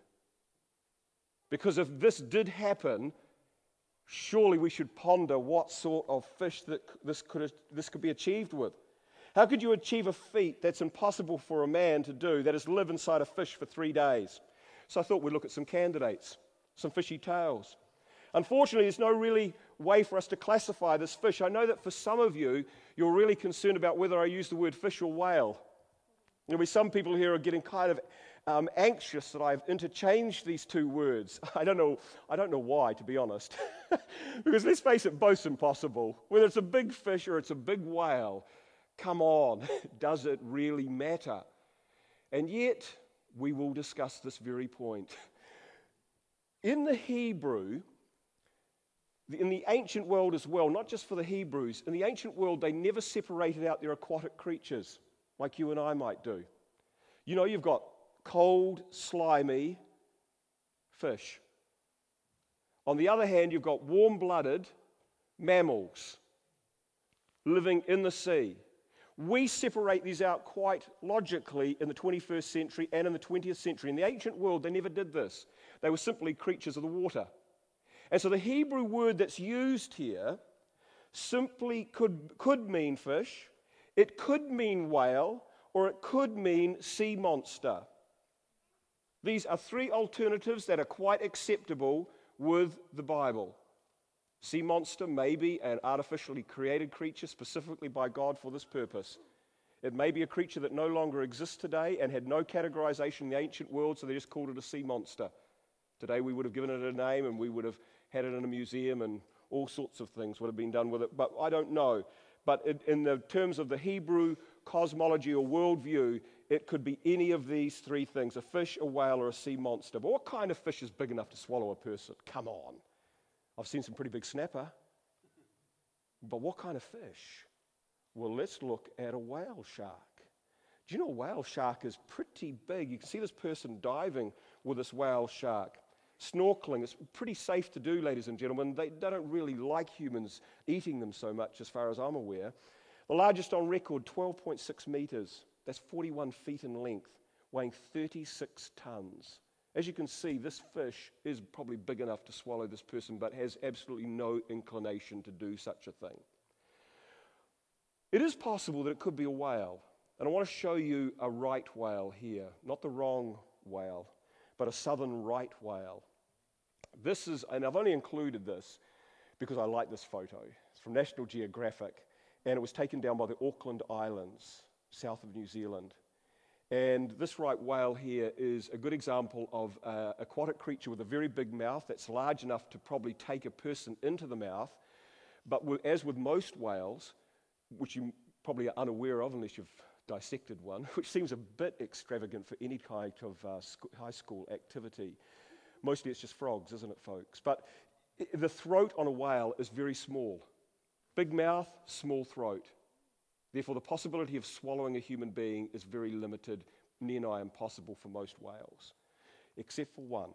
Because 1.50 1.78
if 1.78 1.88
this 1.98 2.18
did 2.18 2.48
happen, 2.48 3.12
surely 4.06 4.58
we 4.58 4.70
should 4.70 4.94
ponder 4.94 5.38
what 5.38 5.70
sort 5.70 6.04
of 6.08 6.24
fish 6.38 6.62
that 6.62 6.82
this 7.04 7.22
could, 7.22 7.52
this 7.70 7.88
could 7.88 8.00
be 8.00 8.10
achieved 8.10 8.52
with. 8.52 8.74
How 9.34 9.46
could 9.46 9.62
you 9.62 9.72
achieve 9.72 10.06
a 10.06 10.12
feat 10.12 10.60
that's 10.60 10.82
impossible 10.82 11.38
for 11.38 11.62
a 11.62 11.68
man 11.68 12.02
to 12.02 12.12
do, 12.12 12.42
that 12.42 12.54
is 12.54 12.68
live 12.68 12.90
inside 12.90 13.22
a 13.22 13.24
fish 13.26 13.54
for 13.54 13.64
three 13.64 13.92
days? 13.92 14.40
So 14.88 15.00
I 15.00 15.02
thought 15.02 15.22
we'd 15.22 15.32
look 15.32 15.46
at 15.46 15.50
some 15.50 15.64
candidates, 15.64 16.36
some 16.76 16.90
fishy 16.90 17.16
tales. 17.16 17.76
Unfortunately, 18.34 18.84
there's 18.84 18.98
no 18.98 19.10
really 19.10 19.54
way 19.78 20.02
for 20.02 20.18
us 20.18 20.26
to 20.28 20.36
classify 20.36 20.96
this 20.96 21.14
fish. 21.14 21.40
I 21.40 21.48
know 21.48 21.66
that 21.66 21.82
for 21.82 21.90
some 21.90 22.20
of 22.20 22.36
you, 22.36 22.64
you're 22.96 23.12
really 23.12 23.34
concerned 23.34 23.76
about 23.76 23.96
whether 23.96 24.18
I 24.18 24.26
use 24.26 24.48
the 24.48 24.56
word 24.56 24.74
fish 24.74 25.00
or 25.00 25.10
whale. 25.10 25.60
There'll 26.46 26.60
be 26.60 26.66
some 26.66 26.90
people 26.90 27.14
here 27.14 27.34
are 27.34 27.38
getting 27.38 27.62
kind 27.62 27.90
of 27.90 28.00
um, 28.46 28.68
anxious 28.76 29.30
that 29.32 29.40
I've 29.40 29.62
interchanged 29.68 30.44
these 30.44 30.64
two 30.64 30.88
words. 30.88 31.40
I 31.54 31.64
don't 31.64 31.76
know, 31.76 31.98
I 32.28 32.36
don't 32.36 32.50
know 32.50 32.58
why, 32.58 32.92
to 32.94 33.04
be 33.04 33.16
honest. 33.16 33.56
because 34.44 34.64
let's 34.64 34.80
face 34.80 35.06
it, 35.06 35.18
both's 35.18 35.46
impossible. 35.46 36.18
Whether 36.28 36.46
it's 36.46 36.56
a 36.56 36.62
big 36.62 36.92
fish 36.92 37.28
or 37.28 37.38
it's 37.38 37.50
a 37.50 37.54
big 37.54 37.80
whale, 37.80 38.44
come 38.98 39.20
on, 39.20 39.68
does 39.98 40.26
it 40.26 40.38
really 40.42 40.88
matter? 40.88 41.42
And 42.30 42.48
yet, 42.48 42.88
we 43.36 43.52
will 43.52 43.72
discuss 43.72 44.20
this 44.20 44.38
very 44.38 44.68
point. 44.68 45.10
In 46.62 46.84
the 46.84 46.94
Hebrew, 46.94 47.82
in 49.30 49.48
the 49.48 49.64
ancient 49.68 50.06
world 50.06 50.34
as 50.34 50.46
well, 50.46 50.70
not 50.70 50.88
just 50.88 51.08
for 51.08 51.14
the 51.14 51.24
Hebrews, 51.24 51.82
in 51.86 51.92
the 51.92 52.02
ancient 52.02 52.36
world, 52.36 52.60
they 52.60 52.72
never 52.72 53.00
separated 53.00 53.66
out 53.66 53.80
their 53.80 53.92
aquatic 53.92 54.36
creatures 54.36 54.98
like 55.38 55.58
you 55.58 55.70
and 55.70 55.80
I 55.80 55.94
might 55.94 56.22
do. 56.22 56.44
You 57.24 57.36
know, 57.36 57.44
you've 57.44 57.62
got 57.62 57.82
cold, 58.24 58.82
slimy 58.90 59.78
fish. 60.98 61.40
On 62.86 62.96
the 62.96 63.08
other 63.08 63.26
hand, 63.26 63.52
you've 63.52 63.62
got 63.62 63.82
warm 63.84 64.18
blooded 64.18 64.66
mammals 65.38 66.18
living 67.44 67.82
in 67.88 68.02
the 68.02 68.10
sea. 68.10 68.56
We 69.26 69.46
separate 69.46 70.02
these 70.02 70.20
out 70.20 70.44
quite 70.44 70.88
logically 71.00 71.76
in 71.80 71.86
the 71.86 71.94
21st 71.94 72.42
century 72.42 72.88
and 72.92 73.06
in 73.06 73.12
the 73.12 73.18
20th 73.20 73.56
century. 73.56 73.90
In 73.90 73.94
the 73.94 74.04
ancient 74.04 74.36
world, 74.36 74.64
they 74.64 74.70
never 74.70 74.88
did 74.88 75.12
this, 75.12 75.46
they 75.80 75.90
were 75.90 75.96
simply 75.96 76.34
creatures 76.34 76.76
of 76.76 76.82
the 76.82 76.88
water. 76.88 77.26
And 78.10 78.20
so 78.20 78.28
the 78.28 78.38
Hebrew 78.38 78.82
word 78.82 79.18
that's 79.18 79.38
used 79.38 79.94
here 79.94 80.38
simply 81.12 81.84
could, 81.84 82.30
could 82.36 82.68
mean 82.68 82.96
fish, 82.96 83.48
it 83.96 84.18
could 84.18 84.50
mean 84.50 84.90
whale, 84.90 85.44
or 85.72 85.88
it 85.88 86.02
could 86.02 86.36
mean 86.36 86.80
sea 86.82 87.14
monster. 87.14 87.80
These 89.22 89.46
are 89.46 89.56
three 89.56 89.90
alternatives 89.90 90.66
that 90.66 90.80
are 90.80 90.84
quite 90.84 91.22
acceptable 91.22 92.10
with 92.38 92.78
the 92.92 93.02
Bible. 93.04 93.56
Sea 94.42 94.60
monster 94.60 95.06
may 95.06 95.36
be 95.36 95.60
an 95.62 95.78
artificially 95.84 96.42
created 96.42 96.90
creature 96.90 97.28
specifically 97.28 97.86
by 97.86 98.08
God 98.08 98.36
for 98.36 98.50
this 98.50 98.64
purpose. 98.64 99.18
It 99.82 99.94
may 99.94 100.10
be 100.10 100.22
a 100.22 100.26
creature 100.26 100.58
that 100.60 100.72
no 100.72 100.88
longer 100.88 101.22
exists 101.22 101.56
today 101.56 101.98
and 102.00 102.10
had 102.10 102.26
no 102.26 102.42
categorization 102.42 103.22
in 103.22 103.30
the 103.30 103.38
ancient 103.38 103.72
world, 103.72 103.98
so 103.98 104.06
they 104.06 104.14
just 104.14 104.30
called 104.30 104.50
it 104.50 104.58
a 104.58 104.62
sea 104.62 104.82
monster. 104.82 105.30
Today 106.00 106.20
we 106.20 106.32
would 106.32 106.44
have 106.44 106.52
given 106.52 106.70
it 106.70 106.82
a 106.82 106.92
name 106.92 107.24
and 107.24 107.38
we 107.38 107.48
would 107.48 107.64
have 107.64 107.78
had 108.08 108.24
it 108.24 108.34
in 108.34 108.42
a 108.42 108.48
museum 108.48 109.02
and 109.02 109.20
all 109.50 109.68
sorts 109.68 110.00
of 110.00 110.10
things 110.10 110.40
would 110.40 110.48
have 110.48 110.56
been 110.56 110.72
done 110.72 110.90
with 110.90 111.02
it, 111.02 111.16
but 111.16 111.30
I 111.40 111.48
don't 111.48 111.70
know. 111.70 112.02
But 112.44 112.66
in 112.88 113.04
the 113.04 113.18
terms 113.28 113.60
of 113.60 113.68
the 113.68 113.78
Hebrew 113.78 114.34
cosmology 114.64 115.34
or 115.34 115.46
worldview, 115.46 116.20
it 116.50 116.66
could 116.66 116.82
be 116.82 116.98
any 117.04 117.30
of 117.30 117.46
these 117.46 117.78
three 117.78 118.04
things 118.04 118.36
a 118.36 118.42
fish, 118.42 118.76
a 118.80 118.84
whale, 118.84 119.20
or 119.20 119.28
a 119.28 119.32
sea 119.32 119.56
monster. 119.56 120.00
But 120.00 120.10
what 120.10 120.24
kind 120.24 120.50
of 120.50 120.58
fish 120.58 120.82
is 120.82 120.90
big 120.90 121.12
enough 121.12 121.28
to 121.30 121.36
swallow 121.36 121.70
a 121.70 121.76
person? 121.76 122.16
Come 122.26 122.48
on. 122.48 122.74
I've 123.62 123.68
seen 123.68 123.84
some 123.84 123.94
pretty 123.94 124.10
big 124.10 124.24
snapper. 124.24 124.72
But 126.20 126.40
what 126.40 126.58
kind 126.58 126.74
of 126.74 126.82
fish? 126.82 127.46
Well, 128.12 128.34
let's 128.34 128.60
look 128.60 128.88
at 128.98 129.14
a 129.14 129.18
whale 129.18 129.64
shark. 129.76 129.92
Do 130.88 130.96
you 130.96 130.98
know 130.98 131.06
a 131.06 131.12
whale 131.12 131.44
shark 131.44 131.84
is 131.84 131.96
pretty 132.08 132.56
big? 132.66 132.90
You 132.90 132.98
can 132.98 133.06
see 133.06 133.20
this 133.20 133.30
person 133.30 133.78
diving 133.80 134.32
with 134.64 134.78
this 134.78 134.92
whale 134.92 135.28
shark. 135.28 135.76
Snorkeling 136.20 136.82
is 136.82 136.96
pretty 137.12 137.34
safe 137.34 137.70
to 137.70 137.78
do, 137.78 138.02
ladies 138.02 138.26
and 138.26 138.36
gentlemen. 138.36 138.74
They, 138.74 138.88
they 138.88 139.10
don't 139.10 139.30
really 139.30 139.54
like 139.54 139.90
humans 139.90 140.40
eating 140.66 140.98
them 140.98 141.12
so 141.12 141.32
much, 141.32 141.60
as 141.60 141.68
far 141.68 141.88
as 141.88 141.98
I'm 141.98 142.16
aware. 142.16 142.52
The 143.06 143.14
largest 143.14 143.54
on 143.54 143.68
record, 143.68 144.04
12.6 144.06 144.88
meters. 144.88 145.44
That's 145.66 145.78
41 145.78 146.32
feet 146.32 146.64
in 146.64 146.74
length, 146.82 147.10
weighing 147.52 147.70
36 147.92 148.72
tons. 148.74 149.38
As 149.74 149.86
you 149.86 149.92
can 149.92 150.06
see, 150.06 150.36
this 150.36 150.60
fish 150.74 151.10
is 151.24 151.40
probably 151.40 151.76
big 151.76 152.00
enough 152.00 152.24
to 152.26 152.32
swallow 152.32 152.66
this 152.66 152.82
person, 152.82 153.16
but 153.16 153.32
has 153.32 153.56
absolutely 153.62 154.06
no 154.06 154.40
inclination 154.50 155.22
to 155.22 155.30
do 155.30 155.56
such 155.56 155.86
a 155.86 155.92
thing. 155.92 156.18
It 158.12 158.20
is 158.20 158.34
possible 158.34 158.82
that 158.84 158.90
it 158.90 158.98
could 158.98 159.16
be 159.16 159.24
a 159.24 159.30
whale. 159.30 159.80
And 160.18 160.28
I 160.28 160.30
want 160.30 160.46
to 160.46 160.52
show 160.52 160.74
you 160.74 161.12
a 161.18 161.28
right 161.28 161.66
whale 161.74 162.12
here, 162.14 162.48
not 162.64 162.82
the 162.82 162.90
wrong 162.90 163.38
whale, 163.64 164.06
but 164.58 164.68
a 164.68 164.72
southern 164.72 165.22
right 165.22 165.50
whale. 165.62 166.02
This 167.02 167.26
is, 167.26 167.44
and 167.50 167.64
I've 167.64 167.76
only 167.76 167.92
included 167.92 168.44
this 168.44 168.78
because 169.38 169.56
I 169.56 169.64
like 169.64 169.90
this 169.90 170.04
photo. 170.04 170.38
It's 170.70 170.80
from 170.80 170.92
National 170.92 171.26
Geographic, 171.26 172.04
and 172.44 172.56
it 172.56 172.60
was 172.60 172.72
taken 172.72 173.00
down 173.00 173.16
by 173.16 173.26
the 173.26 173.36
Auckland 173.44 173.82
Islands, 173.90 174.62
south 174.90 175.24
of 175.24 175.34
New 175.34 175.46
Zealand. 175.46 175.94
And 176.72 177.10
this 177.18 177.38
right 177.38 177.60
whale 177.60 177.92
here 177.92 178.32
is 178.38 178.70
a 178.72 178.78
good 178.78 178.94
example 178.94 179.46
of 179.52 179.78
an 179.84 180.14
aquatic 180.18 180.58
creature 180.58 180.88
with 180.88 181.02
a 181.02 181.04
very 181.04 181.28
big 181.28 181.52
mouth 181.52 181.84
that's 181.86 182.08
large 182.08 182.44
enough 182.44 182.70
to 182.70 182.78
probably 182.78 183.12
take 183.12 183.44
a 183.44 183.50
person 183.50 183.94
into 184.02 184.26
the 184.26 184.36
mouth. 184.36 184.70
But 185.46 185.64
as 185.84 186.02
with 186.02 186.16
most 186.16 186.56
whales, 186.56 187.12
which 187.76 187.94
you 187.94 188.10
probably 188.42 188.70
are 188.70 188.74
unaware 188.78 189.20
of 189.20 189.34
unless 189.34 189.58
you've 189.58 189.68
dissected 190.08 190.62
one, 190.62 190.88
which 190.94 191.10
seems 191.10 191.30
a 191.30 191.36
bit 191.36 191.76
extravagant 191.78 192.48
for 192.48 192.56
any 192.62 192.78
kind 192.78 193.12
of 193.22 193.44
uh, 193.44 193.60
sc- 193.60 193.94
high 194.00 194.10
school 194.10 194.48
activity. 194.50 195.12
Mostly 195.82 196.10
it's 196.10 196.22
just 196.22 196.38
frogs, 196.38 196.72
isn't 196.72 196.90
it, 196.90 196.98
folks? 197.02 197.38
But 197.38 197.66
the 198.32 198.48
throat 198.48 198.94
on 198.96 199.06
a 199.06 199.10
whale 199.10 199.52
is 199.58 199.68
very 199.68 199.94
small. 199.94 200.42
Big 201.16 201.34
mouth, 201.34 201.68
small 201.84 202.24
throat. 202.24 202.64
Therefore, 203.52 203.74
the 203.74 203.80
possibility 203.80 204.36
of 204.36 204.46
swallowing 204.46 204.96
a 204.96 205.00
human 205.00 205.30
being 205.30 205.68
is 205.74 205.84
very 205.84 206.12
limited, 206.12 206.64
near 207.00 207.20
nigh 207.20 207.40
impossible 207.40 207.94
for 207.94 208.08
most 208.08 208.40
whales, 208.40 208.94
except 209.56 209.94
for 209.94 210.02
one. 210.02 210.30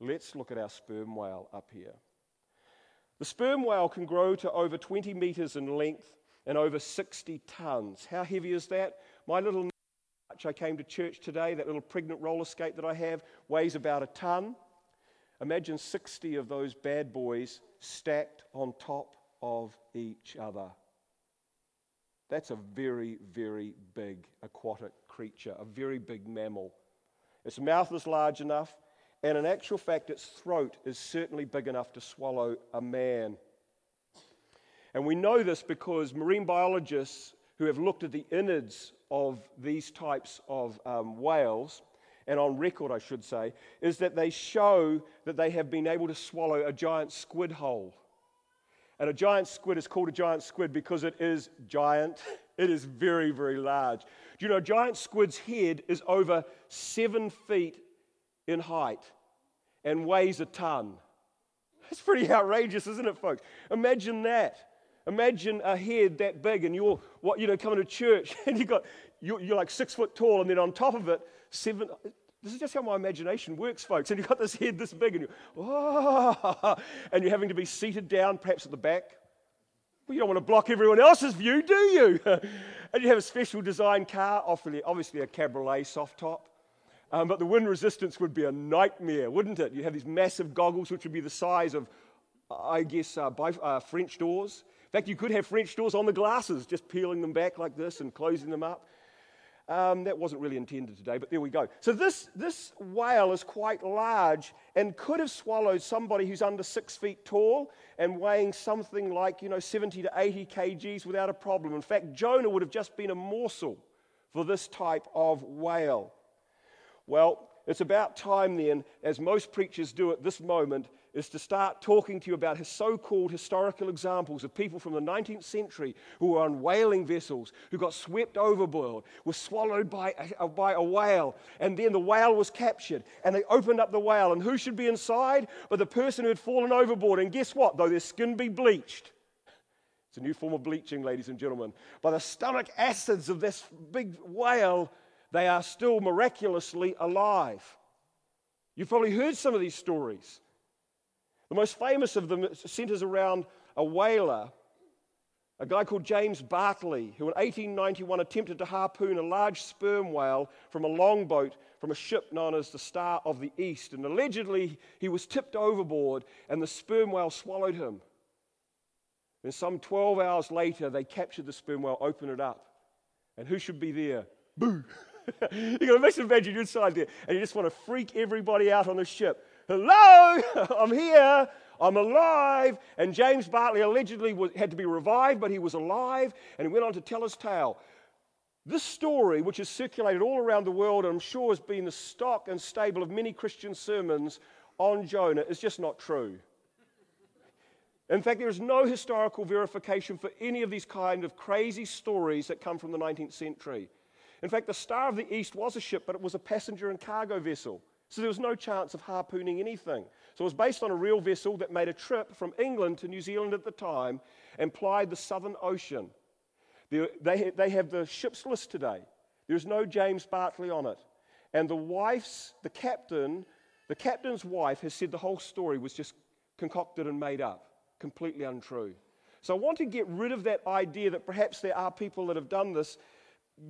Let's 0.00 0.34
look 0.34 0.50
at 0.50 0.58
our 0.58 0.70
sperm 0.70 1.14
whale 1.14 1.48
up 1.52 1.68
here. 1.72 1.94
The 3.18 3.24
sperm 3.24 3.64
whale 3.64 3.88
can 3.88 4.06
grow 4.06 4.36
to 4.36 4.50
over 4.52 4.78
20 4.78 5.12
meters 5.12 5.56
in 5.56 5.76
length 5.76 6.14
and 6.46 6.56
over 6.56 6.78
60 6.78 7.40
tons. 7.46 8.06
How 8.08 8.22
heavy 8.22 8.52
is 8.52 8.68
that? 8.68 8.98
My 9.26 9.40
little 9.40 9.68
I 10.46 10.52
came 10.52 10.76
to 10.76 10.84
church 10.84 11.18
today, 11.18 11.54
that 11.54 11.66
little 11.66 11.80
pregnant 11.80 12.20
roller 12.20 12.44
skate 12.44 12.76
that 12.76 12.84
I 12.84 12.94
have, 12.94 13.24
weighs 13.48 13.74
about 13.74 14.04
a 14.04 14.06
ton. 14.06 14.54
Imagine 15.40 15.78
60 15.78 16.36
of 16.36 16.48
those 16.48 16.74
bad 16.74 17.12
boys 17.12 17.60
stacked 17.80 18.44
on 18.52 18.72
top 18.78 19.16
of 19.42 19.76
each 19.94 20.36
other. 20.40 20.70
That's 22.28 22.50
a 22.50 22.58
very, 22.74 23.18
very 23.32 23.74
big 23.94 24.26
aquatic 24.42 24.92
creature, 25.08 25.54
a 25.58 25.64
very 25.64 25.98
big 25.98 26.28
mammal. 26.28 26.74
Its 27.44 27.58
mouth 27.58 27.92
is 27.92 28.06
large 28.06 28.40
enough, 28.40 28.74
and 29.22 29.38
in 29.38 29.46
actual 29.46 29.78
fact, 29.78 30.10
its 30.10 30.24
throat 30.24 30.76
is 30.84 30.98
certainly 30.98 31.44
big 31.44 31.68
enough 31.68 31.92
to 31.94 32.00
swallow 32.00 32.56
a 32.74 32.80
man. 32.80 33.36
And 34.94 35.06
we 35.06 35.14
know 35.14 35.42
this 35.42 35.62
because 35.62 36.14
marine 36.14 36.44
biologists 36.44 37.34
who 37.58 37.64
have 37.64 37.78
looked 37.78 38.04
at 38.04 38.12
the 38.12 38.26
innards 38.30 38.92
of 39.10 39.40
these 39.56 39.90
types 39.90 40.40
of 40.48 40.78
um, 40.84 41.20
whales, 41.20 41.82
and 42.26 42.38
on 42.38 42.58
record, 42.58 42.92
I 42.92 42.98
should 42.98 43.24
say, 43.24 43.54
is 43.80 43.96
that 43.98 44.14
they 44.14 44.28
show 44.28 45.00
that 45.24 45.36
they 45.36 45.50
have 45.50 45.70
been 45.70 45.86
able 45.86 46.08
to 46.08 46.14
swallow 46.14 46.66
a 46.66 46.72
giant 46.72 47.10
squid 47.10 47.50
whole. 47.50 47.94
And 49.00 49.08
a 49.08 49.12
giant 49.12 49.46
squid 49.46 49.78
is 49.78 49.86
called 49.86 50.08
a 50.08 50.12
giant 50.12 50.42
squid 50.42 50.72
because 50.72 51.04
it 51.04 51.20
is 51.20 51.50
giant. 51.66 52.22
It 52.56 52.70
is 52.70 52.84
very, 52.84 53.30
very 53.30 53.56
large. 53.56 54.00
Do 54.00 54.46
you 54.46 54.48
know, 54.48 54.56
a 54.56 54.60
giant 54.60 54.96
squid's 54.96 55.38
head 55.38 55.82
is 55.86 56.02
over 56.08 56.44
seven 56.68 57.30
feet 57.30 57.80
in 58.48 58.58
height 58.58 59.12
and 59.84 60.04
weighs 60.04 60.40
a 60.40 60.46
ton. 60.46 60.94
That's 61.84 62.00
pretty 62.00 62.30
outrageous, 62.30 62.86
isn't 62.86 63.06
it, 63.06 63.16
folks? 63.16 63.42
Imagine 63.70 64.22
that. 64.24 64.56
Imagine 65.06 65.62
a 65.64 65.76
head 65.76 66.18
that 66.18 66.42
big 66.42 66.64
and 66.64 66.74
you're, 66.74 67.00
what, 67.20 67.38
you 67.38 67.46
know, 67.46 67.56
coming 67.56 67.78
to 67.78 67.84
church 67.84 68.34
and 68.46 68.58
you 68.58 68.64
got, 68.64 68.84
you're, 69.20 69.40
you're 69.40 69.56
like 69.56 69.70
six 69.70 69.94
foot 69.94 70.14
tall 70.14 70.40
and 70.40 70.50
then 70.50 70.58
on 70.58 70.72
top 70.72 70.94
of 70.94 71.08
it, 71.08 71.20
seven, 71.50 71.88
this 72.42 72.52
is 72.52 72.60
just 72.60 72.74
how 72.74 72.82
my 72.82 72.94
imagination 72.94 73.56
works, 73.56 73.84
folks. 73.84 74.10
And 74.10 74.18
you've 74.18 74.28
got 74.28 74.38
this 74.38 74.54
head 74.54 74.78
this 74.78 74.92
big, 74.92 75.16
and 75.16 75.22
you're, 75.22 75.66
oh, 75.66 76.76
and 77.12 77.22
you're 77.22 77.32
having 77.32 77.48
to 77.48 77.54
be 77.54 77.64
seated 77.64 78.08
down, 78.08 78.38
perhaps 78.38 78.64
at 78.64 78.70
the 78.70 78.76
back. 78.76 79.04
Well, 80.06 80.14
you 80.14 80.20
don't 80.20 80.28
want 80.28 80.38
to 80.38 80.44
block 80.44 80.70
everyone 80.70 81.00
else's 81.00 81.34
view, 81.34 81.62
do 81.62 81.74
you? 81.74 82.20
and 82.24 83.02
you 83.02 83.08
have 83.08 83.18
a 83.18 83.22
special 83.22 83.60
design 83.60 84.04
car, 84.06 84.42
obviously 84.46 85.20
a 85.20 85.26
cabriolet 85.26 85.86
soft 85.86 86.18
top. 86.18 86.48
Um, 87.10 87.26
but 87.26 87.38
the 87.38 87.46
wind 87.46 87.68
resistance 87.68 88.20
would 88.20 88.34
be 88.34 88.44
a 88.44 88.52
nightmare, 88.52 89.30
wouldn't 89.30 89.58
it? 89.58 89.72
You 89.72 89.82
have 89.82 89.94
these 89.94 90.06
massive 90.06 90.54
goggles, 90.54 90.90
which 90.90 91.04
would 91.04 91.12
be 91.12 91.20
the 91.20 91.30
size 91.30 91.74
of, 91.74 91.88
I 92.50 92.82
guess, 92.82 93.16
uh, 93.16 93.30
by, 93.30 93.50
uh, 93.50 93.80
French 93.80 94.18
doors. 94.18 94.64
In 94.84 94.90
fact, 94.98 95.08
you 95.08 95.16
could 95.16 95.30
have 95.30 95.46
French 95.46 95.74
doors 95.74 95.94
on 95.94 96.06
the 96.06 96.12
glasses, 96.12 96.66
just 96.66 96.88
peeling 96.88 97.20
them 97.20 97.32
back 97.32 97.58
like 97.58 97.76
this 97.76 98.00
and 98.00 98.12
closing 98.12 98.50
them 98.50 98.62
up. 98.62 98.86
Um, 99.68 100.04
that 100.04 100.16
wasn't 100.16 100.40
really 100.40 100.56
intended 100.56 100.96
today, 100.96 101.18
but 101.18 101.28
there 101.28 101.42
we 101.42 101.50
go. 101.50 101.68
So 101.80 101.92
this, 101.92 102.30
this 102.34 102.72
whale 102.80 103.32
is 103.32 103.44
quite 103.44 103.84
large 103.84 104.54
and 104.74 104.96
could 104.96 105.20
have 105.20 105.30
swallowed 105.30 105.82
somebody 105.82 106.24
who's 106.24 106.40
under 106.40 106.62
six 106.62 106.96
feet 106.96 107.26
tall 107.26 107.70
and 107.98 108.18
weighing 108.18 108.54
something 108.54 109.12
like, 109.12 109.42
you 109.42 109.50
know, 109.50 109.58
70 109.58 110.00
to 110.02 110.10
80 110.16 110.46
kgs 110.46 111.04
without 111.04 111.28
a 111.28 111.34
problem. 111.34 111.74
In 111.74 111.82
fact, 111.82 112.14
Jonah 112.14 112.48
would 112.48 112.62
have 112.62 112.70
just 112.70 112.96
been 112.96 113.10
a 113.10 113.14
morsel 113.14 113.76
for 114.32 114.42
this 114.42 114.68
type 114.68 115.06
of 115.14 115.42
whale. 115.42 116.14
Well, 117.06 117.48
it's 117.66 117.82
about 117.82 118.16
time 118.16 118.56
then, 118.56 118.84
as 119.02 119.20
most 119.20 119.52
preachers 119.52 119.92
do 119.92 120.12
at 120.12 120.22
this 120.22 120.40
moment, 120.40 120.88
is 121.18 121.28
to 121.28 121.38
start 121.38 121.82
talking 121.82 122.20
to 122.20 122.28
you 122.28 122.34
about 122.34 122.56
his 122.56 122.68
so 122.68 122.96
called 122.96 123.30
historical 123.30 123.88
examples 123.88 124.44
of 124.44 124.54
people 124.54 124.78
from 124.78 124.92
the 124.92 125.00
19th 125.00 125.44
century 125.44 125.94
who 126.18 126.28
were 126.28 126.40
on 126.40 126.62
whaling 126.62 127.04
vessels, 127.04 127.52
who 127.70 127.78
got 127.78 127.92
swept 127.92 128.36
overboard, 128.36 129.04
were 129.24 129.32
swallowed 129.32 129.90
by 129.90 130.14
a, 130.38 130.48
by 130.48 130.72
a 130.72 130.82
whale, 130.82 131.36
and 131.60 131.76
then 131.76 131.92
the 131.92 132.00
whale 132.00 132.34
was 132.34 132.50
captured, 132.50 133.02
and 133.24 133.34
they 133.34 133.42
opened 133.44 133.80
up 133.80 133.92
the 133.92 133.98
whale, 133.98 134.32
and 134.32 134.42
who 134.42 134.56
should 134.56 134.76
be 134.76 134.86
inside 134.86 135.48
but 135.68 135.78
the 135.78 135.86
person 135.86 136.24
who 136.24 136.28
had 136.28 136.38
fallen 136.38 136.72
overboard? 136.72 137.18
And 137.18 137.32
guess 137.32 137.54
what? 137.54 137.76
Though 137.76 137.88
their 137.88 138.00
skin 138.00 138.36
be 138.36 138.48
bleached, 138.48 139.12
it's 140.08 140.18
a 140.18 140.20
new 140.20 140.34
form 140.34 140.54
of 140.54 140.62
bleaching, 140.62 141.02
ladies 141.02 141.28
and 141.28 141.38
gentlemen. 141.38 141.72
By 142.00 142.12
the 142.12 142.20
stomach 142.20 142.68
acids 142.78 143.28
of 143.28 143.40
this 143.40 143.64
big 143.92 144.16
whale, 144.24 144.90
they 145.32 145.46
are 145.46 145.62
still 145.62 146.00
miraculously 146.00 146.94
alive. 146.98 147.62
You've 148.74 148.88
probably 148.88 149.10
heard 149.10 149.36
some 149.36 149.54
of 149.54 149.60
these 149.60 149.74
stories. 149.74 150.40
The 151.48 151.54
most 151.54 151.78
famous 151.78 152.16
of 152.16 152.28
them 152.28 152.46
centers 152.54 153.02
around 153.02 153.46
a 153.76 153.84
whaler, 153.84 154.50
a 155.60 155.66
guy 155.66 155.84
called 155.84 156.04
James 156.04 156.42
Bartley, 156.42 157.14
who 157.18 157.24
in 157.24 157.34
1891 157.34 158.20
attempted 158.20 158.58
to 158.58 158.64
harpoon 158.64 159.18
a 159.18 159.22
large 159.22 159.62
sperm 159.62 160.12
whale 160.12 160.50
from 160.70 160.84
a 160.84 160.88
longboat 160.88 161.56
from 161.80 161.90
a 161.90 161.94
ship 161.94 162.32
known 162.32 162.54
as 162.54 162.70
the 162.70 162.78
Star 162.78 163.20
of 163.24 163.40
the 163.40 163.52
East. 163.56 163.92
And 163.92 164.04
allegedly, 164.04 164.78
he 164.98 165.08
was 165.08 165.26
tipped 165.26 165.56
overboard 165.56 166.24
and 166.48 166.62
the 166.62 166.66
sperm 166.66 167.12
whale 167.12 167.30
swallowed 167.30 167.74
him. 167.74 168.00
And 169.44 169.54
some 169.54 169.78
12 169.78 170.18
hours 170.18 170.50
later, 170.50 170.90
they 170.90 171.04
captured 171.04 171.46
the 171.46 171.52
sperm 171.52 171.82
whale, 171.82 171.96
opened 172.00 172.32
it 172.32 172.40
up. 172.40 172.66
And 173.36 173.46
who 173.46 173.58
should 173.58 173.78
be 173.78 173.92
there? 173.92 174.26
Boo! 174.56 174.84
you 175.52 175.78
can 175.78 175.90
imagine 175.96 176.52
you're 176.52 176.60
inside 176.60 176.94
there 176.94 177.06
and 177.26 177.36
you 177.36 177.40
just 177.40 177.54
want 177.54 177.66
to 177.66 177.70
freak 177.70 178.16
everybody 178.16 178.72
out 178.72 178.88
on 178.88 178.96
the 178.96 179.04
ship. 179.04 179.46
Hello, 179.68 180.40
I'm 180.78 180.90
here. 180.90 181.46
I'm 181.78 181.96
alive. 181.96 182.78
And 182.96 183.12
James 183.12 183.46
Bartley 183.46 183.82
allegedly 183.82 184.32
was, 184.32 184.50
had 184.56 184.70
to 184.70 184.76
be 184.76 184.86
revived, 184.86 185.40
but 185.40 185.50
he 185.50 185.58
was 185.58 185.74
alive, 185.74 186.32
and 186.58 186.66
he 186.66 186.72
went 186.72 186.84
on 186.84 186.94
to 186.94 187.02
tell 187.02 187.22
his 187.22 187.36
tale. 187.36 187.78
This 188.64 188.82
story, 188.82 189.42
which 189.42 189.58
has 189.58 189.68
circulated 189.68 190.22
all 190.22 190.38
around 190.38 190.64
the 190.64 190.70
world, 190.70 191.04
and 191.04 191.14
I'm 191.14 191.20
sure 191.20 191.50
has 191.50 191.60
been 191.60 191.84
the 191.84 191.92
stock 191.92 192.48
and 192.48 192.60
stable 192.60 193.02
of 193.02 193.10
many 193.10 193.32
Christian 193.32 193.74
sermons 193.74 194.40
on 194.78 195.06
Jonah, 195.06 195.44
is 195.48 195.60
just 195.60 195.78
not 195.78 195.98
true. 195.98 196.38
In 198.10 198.22
fact, 198.22 198.38
there 198.38 198.48
is 198.48 198.60
no 198.60 198.86
historical 198.86 199.44
verification 199.44 200.16
for 200.16 200.30
any 200.40 200.62
of 200.62 200.70
these 200.70 200.86
kind 200.86 201.24
of 201.24 201.36
crazy 201.36 201.84
stories 201.84 202.46
that 202.48 202.60
come 202.60 202.78
from 202.78 202.90
the 202.90 202.98
19th 202.98 203.34
century. 203.34 203.88
In 204.42 204.48
fact, 204.48 204.66
the 204.66 204.74
Star 204.74 205.10
of 205.10 205.16
the 205.16 205.32
East 205.34 205.54
was 205.54 205.76
a 205.76 205.80
ship, 205.80 206.04
but 206.06 206.14
it 206.14 206.22
was 206.22 206.34
a 206.34 206.38
passenger 206.38 206.88
and 206.88 206.98
cargo 206.98 207.38
vessel. 207.38 207.82
So 208.08 208.22
there 208.22 208.28
was 208.28 208.38
no 208.38 208.54
chance 208.54 208.94
of 208.94 209.02
harpooning 209.02 209.60
anything. 209.60 210.04
So 210.34 210.42
it 210.42 210.44
was 210.44 210.54
based 210.54 210.82
on 210.82 210.90
a 210.90 210.94
real 210.94 211.20
vessel 211.20 211.56
that 211.58 211.70
made 211.70 211.88
a 211.88 211.92
trip 211.92 212.34
from 212.34 212.54
England 212.58 212.98
to 212.98 213.08
New 213.08 213.20
Zealand 213.20 213.52
at 213.52 213.64
the 213.64 213.70
time 213.70 214.20
and 214.58 214.72
plied 214.72 215.10
the 215.10 215.16
Southern 215.16 215.56
Ocean. 215.60 216.08
They, 216.90 217.70
have 217.70 217.90
the 217.90 218.06
ship's 218.06 218.46
list 218.46 218.70
today. 218.70 219.00
There's 219.46 219.66
no 219.66 219.84
James 219.84 220.24
Bartley 220.24 220.70
on 220.70 220.86
it. 220.86 220.98
And 221.52 221.68
the 221.68 221.76
wife's, 221.76 222.54
the 222.62 222.70
captain, 222.70 223.44
the 223.88 223.94
captain's 223.94 224.44
wife 224.44 224.80
has 224.80 224.94
said 224.94 225.10
the 225.10 225.18
whole 225.18 225.38
story 225.38 225.76
was 225.76 225.92
just 225.92 226.14
concocted 226.56 227.06
and 227.06 227.20
made 227.20 227.40
up, 227.40 227.66
completely 227.98 228.44
untrue. 228.44 228.94
So 229.42 229.54
I 229.54 229.58
want 229.58 229.78
to 229.78 229.86
get 229.86 230.06
rid 230.08 230.32
of 230.32 230.44
that 230.44 230.60
idea 230.66 231.10
that 231.10 231.26
perhaps 231.26 231.60
there 231.60 231.76
are 231.76 231.90
people 231.90 232.26
that 232.26 232.36
have 232.36 232.48
done 232.48 232.72
this 232.72 232.96